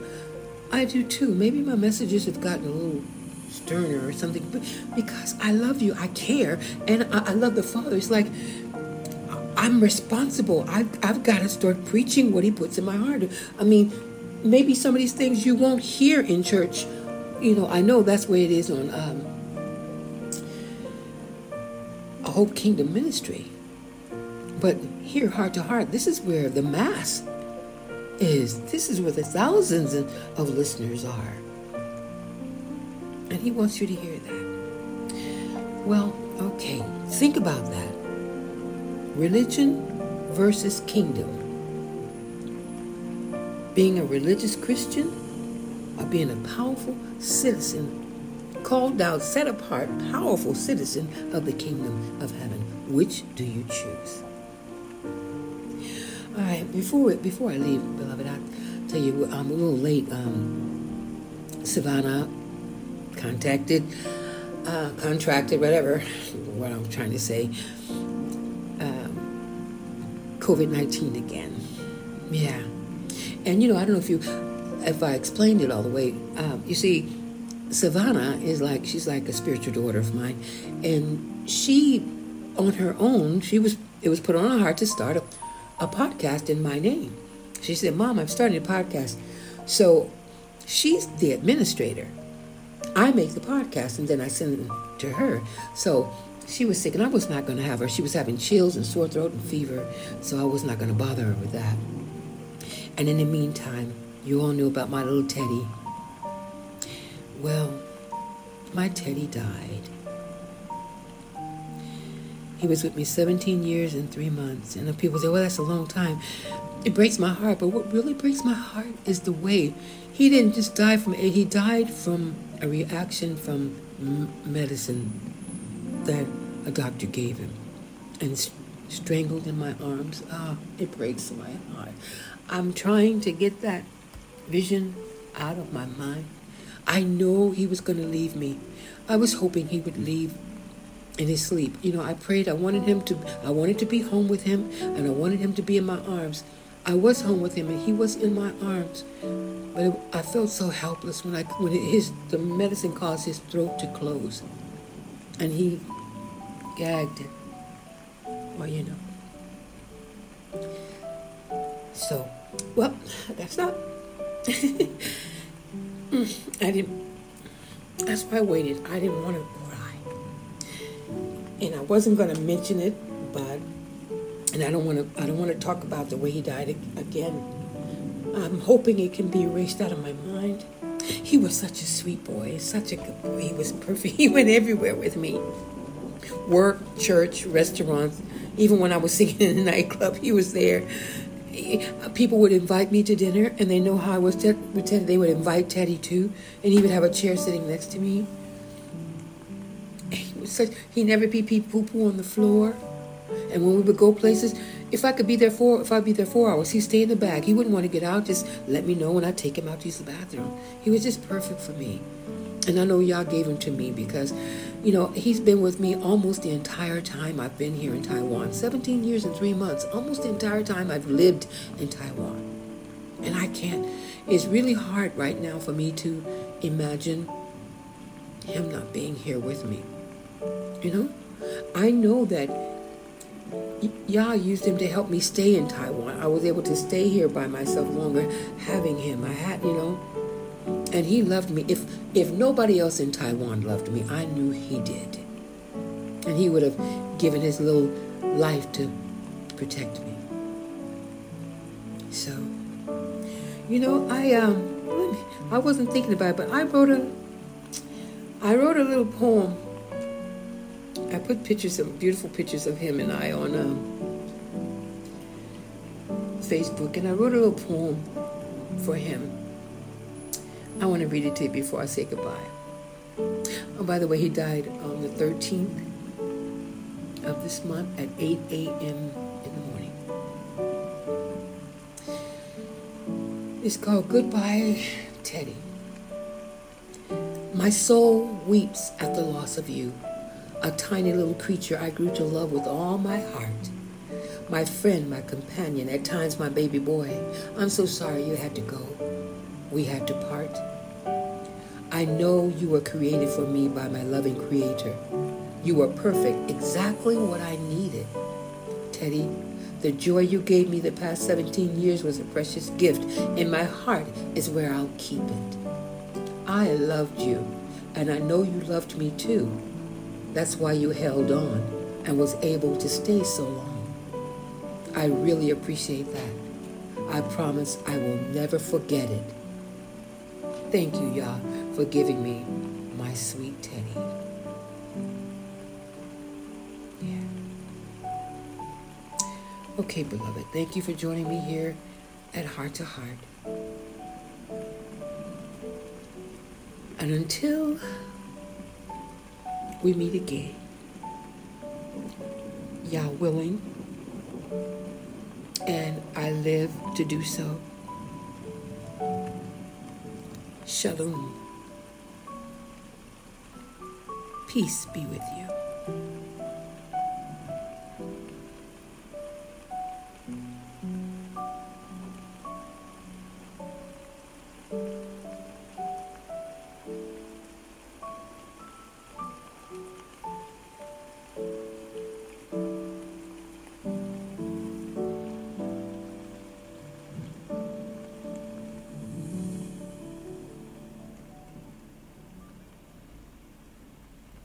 I 0.72 0.86
do 0.86 1.04
too. 1.04 1.34
Maybe 1.34 1.62
my 1.62 1.76
messages 1.76 2.26
have 2.26 2.40
gotten 2.40 2.68
a 2.68 2.70
little 2.70 3.04
sterner 3.50 4.08
or 4.08 4.14
something, 4.14 4.48
but 4.50 4.62
because 4.96 5.36
I 5.42 5.52
love 5.52 5.82
you, 5.82 5.94
I 6.00 6.08
care, 6.08 6.58
and 6.88 7.04
I, 7.14 7.32
I 7.32 7.34
love 7.34 7.56
the 7.56 7.64
Father. 7.64 7.98
It's 7.98 8.10
like 8.10 8.28
I'm 9.58 9.82
responsible. 9.82 10.64
I've, 10.70 11.04
I've 11.04 11.22
got 11.22 11.42
to 11.42 11.50
start 11.50 11.84
preaching 11.84 12.32
what 12.32 12.46
He 12.46 12.52
puts 12.52 12.78
in 12.78 12.86
my 12.86 12.96
heart. 12.96 13.24
I 13.60 13.66
mean, 13.66 13.92
maybe 14.42 14.74
some 14.74 14.96
of 14.96 15.00
these 15.00 15.12
things 15.12 15.46
you 15.46 15.56
won't 15.56 15.82
hear 15.82 16.22
in 16.22 16.44
church. 16.44 16.86
You 17.42 17.56
know, 17.58 17.68
I 17.68 17.82
know 17.82 18.04
that's 18.04 18.30
where 18.30 18.40
it 18.40 18.52
is 18.52 18.72
on 18.72 18.90
um, 18.94 19.26
Hope 22.24 22.56
Kingdom 22.56 22.94
Ministry. 22.94 23.48
But 24.62 24.78
here, 25.02 25.28
heart 25.28 25.56
to 25.56 25.64
heart, 25.64 25.92
this 25.92 26.06
is 26.06 26.22
where 26.22 26.48
the 26.48 26.62
mass 26.62 27.24
is. 28.20 28.62
This 28.72 28.90
is 28.90 29.02
where 29.02 29.12
the 29.12 29.24
thousands 29.24 29.96
of 29.96 30.50
listeners 30.50 31.04
are. 31.04 31.34
And 33.32 33.34
he 33.34 33.50
wants 33.50 33.82
you 33.82 33.88
to 33.88 33.94
hear 33.94 34.20
that. 34.20 35.84
Well, 35.86 36.16
okay, 36.40 36.86
think 37.08 37.38
about 37.38 37.66
that. 37.72 37.92
Religion 39.16 39.84
versus 40.34 40.82
kingdom. 40.86 41.40
Being 43.74 43.98
a 43.98 44.06
religious 44.06 44.56
Christian 44.56 45.08
or 45.98 46.06
being 46.06 46.30
a 46.30 46.36
powerful 46.56 46.96
citizen 47.18 47.98
called 48.64 49.02
out, 49.02 49.24
set 49.24 49.48
apart, 49.48 49.90
powerful 50.12 50.54
citizen 50.54 51.34
of 51.34 51.46
the 51.46 51.54
kingdom 51.54 52.22
of 52.22 52.30
heaven. 52.38 52.60
Which 52.94 53.24
do 53.36 53.44
you 53.44 53.64
choose? 53.64 54.24
All 56.34 56.42
right, 56.42 56.72
before 56.72 57.14
before 57.16 57.52
I 57.52 57.58
leave, 57.58 57.82
beloved, 57.98 58.26
I'll 58.26 58.88
tell 58.88 59.02
you 59.02 59.26
I'm 59.34 59.52
a 59.52 59.54
little 59.54 59.78
late. 59.78 60.10
Um, 60.12 61.66
Savannah 61.66 62.28
contacted, 63.18 63.84
uh, 64.66 64.92
contracted, 64.98 65.60
whatever, 65.60 66.00
what 66.56 66.72
I'm 66.72 66.88
trying 66.90 67.12
to 67.12 67.20
say, 67.20 67.50
um, 68.80 70.38
COVID 70.40 70.70
19 70.70 71.18
again. 71.18 71.60
Yeah. 72.32 72.62
And 73.46 73.62
you 73.62 73.72
know, 73.72 73.78
I 73.78 73.84
don't 73.84 73.94
know 73.94 74.00
if 74.00 74.10
you, 74.10 74.22
if 74.86 75.04
I 75.04 75.12
explained 75.14 75.62
it 75.62 75.70
all 75.70 75.84
the 75.84 75.90
way. 75.90 76.12
Um, 76.38 76.64
you 76.66 76.76
see, 76.76 77.14
Savannah 77.72 78.38
is 78.38 78.62
like 78.62 78.86
she's 78.86 79.06
like 79.06 79.28
a 79.28 79.34
spiritual 79.34 79.74
daughter 79.74 80.00
of 80.00 80.16
mine, 80.16 80.42
and 80.82 81.50
she, 81.50 82.00
on 82.58 82.74
her 82.74 82.96
own, 83.00 83.42
she 83.42 83.60
was 83.60 83.76
it 84.02 84.08
was 84.08 84.22
put 84.22 84.36
on 84.36 84.50
her 84.50 84.60
heart 84.60 84.78
to 84.78 84.88
start 84.88 85.18
a, 85.18 85.24
a 85.82 85.88
podcast 85.88 86.50
in 86.50 86.64
my 86.64 86.80
name. 86.80 87.14
She 87.62 87.76
said, 87.76 87.98
"Mom, 87.98 88.20
I'm 88.20 88.30
starting 88.30 88.58
a 88.58 88.62
podcast." 88.62 89.18
So 89.66 90.10
she's 90.66 91.08
the 91.20 91.34
administrator. 91.34 92.08
I 92.96 93.12
make 93.12 93.34
the 93.34 93.42
podcast 93.42 94.00
and 94.00 94.08
then 94.08 94.22
I 94.22 94.30
send 94.30 94.60
it 94.60 94.72
to 95.00 95.12
her. 95.12 95.42
So 95.76 96.10
she 96.48 96.64
was 96.64 96.82
sick 96.82 96.96
and 96.96 97.04
I 97.04 97.08
was 97.08 97.30
not 97.30 97.46
going 97.46 97.58
to 97.58 97.64
have 97.64 97.80
her. 97.80 97.90
She 97.90 98.02
was 98.02 98.14
having 98.14 98.38
chills 98.38 98.76
and 98.78 98.86
sore 98.86 99.10
throat 99.10 99.34
and 99.34 99.42
fever, 99.42 99.86
so 100.22 100.40
I 100.40 100.46
was 100.46 100.64
not 100.64 100.78
going 100.80 100.96
to 100.96 101.04
bother 101.06 101.26
her 101.26 101.34
with 101.34 101.52
that. 101.52 101.76
And 102.98 103.10
in 103.10 103.18
the 103.18 103.26
meantime, 103.26 103.94
you 104.24 104.42
all 104.42 104.54
knew 104.54 104.68
about 104.68 104.90
my 104.90 105.04
little 105.04 105.28
Teddy 105.28 105.66
well, 107.42 107.74
my 108.74 108.90
Teddy 108.90 109.26
died. 109.26 109.90
He 112.62 112.68
was 112.68 112.84
with 112.84 112.96
me 112.96 113.04
17 113.04 113.64
years 113.64 113.96
and 113.96 114.12
three 114.12 114.30
months. 114.30 114.76
And 114.76 114.96
people 114.96 115.18
say, 115.18 115.28
well, 115.28 115.42
that's 115.42 115.58
a 115.58 115.64
long 115.64 115.88
time. 115.88 116.20
It 116.86 116.94
breaks 116.94 117.18
my 117.18 117.30
heart. 117.30 117.58
But 117.58 117.70
what 117.70 117.92
really 117.92 118.14
breaks 118.14 118.44
my 118.44 118.54
heart 118.54 118.94
is 119.08 119.22
the 119.22 119.32
way 119.32 119.74
he 120.14 120.30
didn't 120.30 120.54
just 120.54 120.76
die 120.76 120.98
from 120.98 121.16
it, 121.16 121.32
he 121.32 121.44
died 121.44 121.92
from 121.92 122.36
a 122.62 122.68
reaction 122.68 123.36
from 123.36 123.82
medicine 124.46 125.10
that 126.04 126.28
a 126.68 126.70
doctor 126.70 127.08
gave 127.08 127.40
him 127.40 127.52
and 128.20 128.38
strangled 128.90 129.48
in 129.48 129.58
my 129.58 129.74
arms. 129.84 130.22
Ah, 130.32 130.56
oh, 130.56 130.58
it 130.78 130.96
breaks 130.96 131.32
my 131.32 131.50
heart. 131.76 131.94
I'm 132.48 132.74
trying 132.74 133.22
to 133.22 133.32
get 133.32 133.62
that 133.62 133.86
vision 134.48 134.96
out 135.36 135.58
of 135.58 135.74
my 135.74 135.88
mind. 135.88 136.26
I 136.86 137.02
know 137.02 137.50
he 137.50 137.66
was 137.66 137.82
going 137.82 137.98
to 137.98 138.08
leave 138.08 138.36
me. 138.36 138.60
I 139.10 139.16
was 139.16 139.34
hoping 139.34 139.70
he 139.70 139.80
would 139.80 139.98
leave 139.98 140.36
in 141.18 141.28
his 141.28 141.46
sleep. 141.46 141.76
You 141.82 141.94
know, 141.94 142.02
I 142.02 142.14
prayed. 142.14 142.48
I 142.48 142.54
wanted 142.54 142.84
him 142.84 143.02
to. 143.04 143.18
I 143.44 143.50
wanted 143.50 143.80
to 143.80 143.86
be 143.86 144.02
home 144.02 144.28
with 144.28 144.44
him, 144.44 144.70
and 144.82 145.08
I 145.08 145.12
wanted 145.12 145.40
him 145.40 145.54
to 145.54 145.62
be 145.62 145.78
in 145.78 145.86
my 145.86 146.00
arms. 146.00 146.44
I 146.86 146.96
was 146.96 147.22
home 147.22 147.42
with 147.42 147.56
him, 147.56 147.70
and 147.70 147.86
he 147.86 147.94
was 147.94 148.16
in 148.16 148.34
my 148.34 148.52
arms. 148.62 149.04
But 149.74 149.84
it, 149.84 149.94
I 150.14 150.22
felt 150.22 150.50
so 150.50 150.70
helpless 150.70 151.24
when 151.24 151.36
I 151.36 151.44
when 151.44 151.72
his 151.72 152.12
the 152.30 152.38
medicine 152.38 152.94
caused 152.94 153.26
his 153.26 153.40
throat 153.40 153.80
to 153.80 153.88
close, 153.88 154.44
and 155.40 155.52
he 155.52 155.80
gagged. 156.78 157.22
It. 157.22 157.30
Well, 158.58 158.68
you 158.68 158.84
know. 158.84 158.96
So, 161.94 162.28
well, 162.76 162.96
that's 163.38 163.58
not. 163.58 163.76
I 164.48 164.90
didn't. 166.72 167.02
That's 168.00 168.24
why 168.24 168.40
I 168.40 168.42
waited. 168.42 168.86
I 168.88 169.00
didn't 169.00 169.24
want 169.24 169.38
to 169.38 169.61
and 171.62 171.76
I 171.76 171.82
wasn't 171.82 172.18
going 172.18 172.34
to 172.34 172.42
mention 172.42 172.80
it, 172.80 172.94
but 173.34 173.60
and 174.54 174.64
I 174.64 174.72
don't 174.72 174.86
want 174.86 174.98
to. 175.16 175.22
I 175.22 175.26
don't 175.26 175.38
want 175.38 175.52
to 175.52 175.58
talk 175.58 175.84
about 175.84 176.10
the 176.10 176.18
way 176.18 176.32
he 176.32 176.42
died 176.42 176.76
again. 176.98 177.44
I'm 178.36 178.62
hoping 178.62 179.00
it 179.00 179.14
can 179.14 179.28
be 179.28 179.44
erased 179.44 179.82
out 179.82 179.92
of 179.92 180.02
my 180.02 180.14
mind. 180.14 180.64
He 181.04 181.38
was 181.38 181.58
such 181.58 181.82
a 181.82 181.86
sweet 181.86 182.24
boy, 182.24 182.58
such 182.58 182.92
a 182.92 182.96
good 182.96 183.22
boy. 183.22 183.42
He 183.42 183.54
was 183.54 183.72
perfect. 183.72 184.16
He 184.22 184.28
went 184.28 184.50
everywhere 184.50 184.96
with 184.96 185.16
me. 185.18 185.40
Work, 186.48 186.80
church, 187.00 187.46
restaurants. 187.46 188.22
Even 188.58 188.80
when 188.80 188.92
I 188.92 188.98
was 188.98 189.14
singing 189.18 189.42
in 189.42 189.56
the 189.58 189.64
nightclub, 189.64 190.18
he 190.18 190.32
was 190.32 190.54
there 190.54 190.86
uh, 191.52 192.10
people 192.14 192.40
would 192.40 192.52
invite 192.52 192.92
me 192.92 193.04
to 193.04 193.16
dinner, 193.16 193.54
and 193.60 193.70
they 193.70 193.80
know 193.80 193.98
how 193.98 194.14
I 194.14 194.18
was 194.18 194.36
with 194.36 194.86
Teddy. 194.86 195.04
They 195.04 195.18
would 195.18 195.30
invite 195.30 195.70
Teddy 195.70 195.98
too, 195.98 196.32
and 196.64 196.72
he 196.72 196.80
would 196.80 196.92
have 196.92 197.04
a 197.04 197.10
chair 197.10 197.36
sitting 197.36 197.68
next 197.68 197.92
to 197.92 198.00
me. 198.00 198.26
Such. 200.52 200.70
He 200.94 201.04
never 201.04 201.28
pee 201.28 201.44
pee 201.44 201.62
poo 201.62 201.84
poo 201.84 202.08
on 202.08 202.18
the 202.18 202.24
floor. 202.24 202.76
And 203.52 203.66
when 203.66 203.76
we 203.78 203.82
would 203.82 203.98
go 203.98 204.14
places, 204.14 204.60
if 204.92 205.06
I 205.06 205.14
could 205.14 205.28
be 205.28 205.38
there 205.38 205.52
for, 205.52 205.82
if 205.82 205.92
I'd 205.92 206.04
be 206.04 206.12
there 206.12 206.26
four 206.26 206.52
hours, 206.52 206.72
he'd 206.72 206.82
stay 206.82 207.04
in 207.04 207.10
the 207.10 207.16
back. 207.16 207.46
He 207.46 207.54
wouldn't 207.54 207.74
want 207.74 207.86
to 207.86 207.88
get 207.88 208.04
out. 208.04 208.26
Just 208.26 208.46
let 208.68 208.86
me 208.86 208.94
know 208.94 209.12
when 209.12 209.24
I 209.24 209.32
take 209.32 209.58
him 209.58 209.70
out 209.70 209.82
to 209.82 209.86
use 209.88 209.98
the 209.98 210.04
bathroom. 210.04 210.60
He 210.82 210.90
was 210.90 211.04
just 211.04 211.28
perfect 211.28 211.62
for 211.62 211.72
me. 211.72 212.02
And 212.68 212.80
I 212.80 212.84
know 212.84 213.00
y'all 213.00 213.24
gave 213.24 213.48
him 213.48 213.58
to 213.60 213.72
me 213.72 213.92
because, 213.92 214.34
you 214.84 214.92
know, 214.92 215.08
he's 215.08 215.40
been 215.40 215.62
with 215.62 215.80
me 215.80 215.96
almost 215.96 216.44
the 216.44 216.52
entire 216.52 217.02
time 217.02 217.40
I've 217.40 217.58
been 217.58 217.76
here 217.76 217.96
in 217.96 218.04
Taiwan. 218.04 218.54
17 218.54 219.04
years 219.04 219.26
and 219.26 219.36
three 219.36 219.54
months. 219.54 219.86
Almost 219.86 220.24
the 220.24 220.30
entire 220.30 220.64
time 220.64 220.92
I've 220.92 221.08
lived 221.08 221.48
in 221.80 221.88
Taiwan. 221.88 222.60
And 223.24 223.36
I 223.36 223.48
can't, 223.48 223.88
it's 224.28 224.46
really 224.46 224.74
hard 224.74 225.16
right 225.16 225.40
now 225.40 225.58
for 225.58 225.72
me 225.72 225.92
to 225.94 226.24
imagine 226.62 227.30
him 228.46 228.72
not 228.72 228.94
being 228.94 229.16
here 229.16 229.40
with 229.40 229.66
me. 229.66 229.84
You 230.82 230.92
know? 230.92 231.10
I 231.76 231.92
know 231.92 232.26
that 232.26 232.50
Yah 234.08 234.34
used 234.34 234.66
him 234.66 234.78
to 234.78 234.88
help 234.88 235.10
me 235.10 235.20
stay 235.20 235.56
in 235.56 235.68
Taiwan. 235.68 236.20
I 236.20 236.28
was 236.28 236.46
able 236.46 236.64
to 236.64 236.76
stay 236.76 237.10
here 237.10 237.28
by 237.28 237.48
myself 237.48 237.90
longer 237.90 238.30
having 238.60 238.98
him. 238.98 239.26
I 239.26 239.34
had, 239.34 239.64
you 239.64 239.74
know, 239.74 240.00
and 240.94 241.06
he 241.06 241.24
loved 241.24 241.50
me. 241.50 241.66
If 241.68 241.86
if 242.14 242.32
nobody 242.32 242.80
else 242.80 243.00
in 243.00 243.12
Taiwan 243.12 243.62
loved 243.62 243.92
me, 243.92 244.04
I 244.10 244.26
knew 244.26 244.52
he 244.52 244.80
did. 244.80 245.18
And 246.28 246.38
he 246.38 246.50
would 246.50 246.64
have 246.64 246.78
given 247.18 247.42
his 247.42 247.60
little 247.60 247.90
life 248.38 248.72
to 248.74 248.92
protect 249.56 250.00
me. 250.02 250.16
So, 252.12 252.32
you 253.70 253.80
know, 253.80 254.08
I 254.10 254.34
um 254.34 255.18
I 255.52 255.58
wasn't 255.58 255.92
thinking 255.92 256.14
about 256.14 256.32
it, 256.32 256.38
but 256.38 256.52
I 256.52 256.64
wrote 256.64 256.90
a 256.90 257.08
I 258.42 258.56
wrote 258.56 258.78
a 258.78 258.84
little 258.84 259.06
poem. 259.06 259.58
I 261.14 261.20
put 261.20 261.44
pictures 261.44 261.78
of 261.78 262.00
beautiful 262.00 262.30
pictures 262.30 262.68
of 262.68 262.78
him 262.78 263.02
and 263.02 263.12
I 263.12 263.34
on 263.34 263.54
um, 263.54 264.02
Facebook, 266.40 266.96
and 266.96 267.06
I 267.08 267.12
wrote 267.12 267.34
a 267.34 267.38
little 267.38 267.52
poem 267.52 268.02
for 268.86 268.96
him. 268.96 269.30
I 270.80 270.86
want 270.86 271.02
to 271.02 271.08
read 271.08 271.26
it 271.26 271.36
to 271.38 271.44
you 271.44 271.50
before 271.50 271.82
I 271.82 271.86
say 271.86 272.06
goodbye. 272.06 272.48
Oh, 273.18 273.84
by 273.84 274.00
the 274.00 274.08
way, 274.08 274.20
he 274.20 274.30
died 274.30 274.68
on 274.68 275.02
the 275.02 275.10
13th 275.10 275.86
of 277.26 277.44
this 277.44 277.64
month 277.66 278.00
at 278.00 278.08
8 278.18 278.40
a.m. 278.50 279.12
in 279.44 279.52
the 279.56 279.62
morning. 279.70 279.92
It's 283.64 283.78
called 283.78 284.08
Goodbye, 284.08 284.82
Teddy. 285.24 285.58
My 287.54 287.70
soul 287.70 288.28
weeps 288.48 288.92
at 289.00 289.14
the 289.14 289.22
loss 289.22 289.58
of 289.58 289.70
you, 289.70 289.94
a 290.64 290.70
tiny 290.72 291.12
little 291.12 291.34
creature 291.34 291.80
I 291.82 291.90
grew 291.90 292.14
to 292.14 292.24
love 292.24 292.52
with 292.52 292.68
all 292.68 293.00
my 293.00 293.20
heart. 293.20 293.70
My 294.48 294.64
friend, 294.64 295.10
my 295.10 295.22
companion, 295.22 295.90
at 295.90 296.06
times 296.06 296.38
my 296.38 296.50
baby 296.50 296.78
boy. 296.78 297.20
I'm 297.58 297.70
so 297.70 297.88
sorry 297.88 298.24
you 298.24 298.36
had 298.36 298.54
to 298.56 298.62
go. 298.62 298.86
We 299.72 299.86
had 299.86 300.06
to 300.08 300.14
part. 300.14 300.56
I 301.92 302.06
know 302.06 302.54
you 302.58 302.70
were 302.70 302.82
created 302.82 303.30
for 303.30 303.42
me 303.42 303.70
by 303.70 303.88
my 303.88 304.04
loving 304.04 304.36
Creator. 304.48 304.96
You 305.64 305.76
were 305.76 305.88
perfect, 305.88 306.52
exactly 306.52 307.18
what 307.18 307.42
I 307.42 307.56
needed. 307.56 308.06
Teddy, 308.92 309.30
the 309.82 309.92
joy 309.92 310.20
you 310.20 310.42
gave 310.42 310.70
me 310.70 310.80
the 310.80 310.92
past 310.92 311.26
17 311.26 311.82
years 311.82 312.04
was 312.04 312.20
a 312.20 312.24
precious 312.26 312.70
gift, 312.72 313.04
and 313.20 313.50
my 313.50 313.64
heart 313.64 314.08
is 314.36 314.50
where 314.50 314.72
I'll 314.72 314.92
keep 315.00 315.24
it. 315.24 315.58
I 316.46 316.74
loved 316.74 317.20
you, 317.20 317.48
and 317.96 318.12
I 318.12 318.20
know 318.20 318.44
you 318.44 318.60
loved 318.62 318.96
me 318.96 319.12
too. 319.18 319.71
That's 320.34 320.56
why 320.56 320.74
you 320.74 320.92
held 320.92 321.32
on 321.32 321.62
and 322.06 322.18
was 322.18 322.36
able 322.36 322.76
to 322.78 322.88
stay 322.88 323.24
so 323.24 323.44
long. 323.44 323.72
I 324.96 325.06
really 325.06 325.52
appreciate 325.52 326.12
that. 326.14 326.34
I 327.10 327.22
promise 327.22 327.78
I 327.88 327.98
will 327.98 328.18
never 328.34 328.58
forget 328.58 329.10
it. 329.10 329.24
Thank 330.72 330.96
you, 330.96 331.12
Yah, 331.14 331.38
for 331.76 331.84
giving 331.84 332.24
me 332.24 332.46
my 332.98 333.14
sweet 333.14 333.62
Teddy. 333.62 333.94
Yeah. 337.02 337.24
Okay, 339.80 340.04
beloved, 340.04 340.46
thank 340.54 340.76
you 340.78 340.82
for 340.82 340.94
joining 340.94 341.28
me 341.28 341.40
here 341.40 341.76
at 342.34 342.46
Heart 342.46 342.76
to 342.76 342.86
Heart. 342.86 343.18
And 347.00 347.12
until 347.12 347.80
we 349.84 349.94
meet 349.94 350.14
again, 350.14 350.54
Yah 352.86 353.08
willing, 353.08 353.62
and 355.68 356.02
I 356.16 356.32
live 356.32 356.72
to 356.96 357.04
do 357.04 357.24
so. 357.24 357.60
Shalom. 360.66 361.34
Peace 364.48 364.86
be 364.94 365.06
with 365.06 365.24
you. 365.38 365.61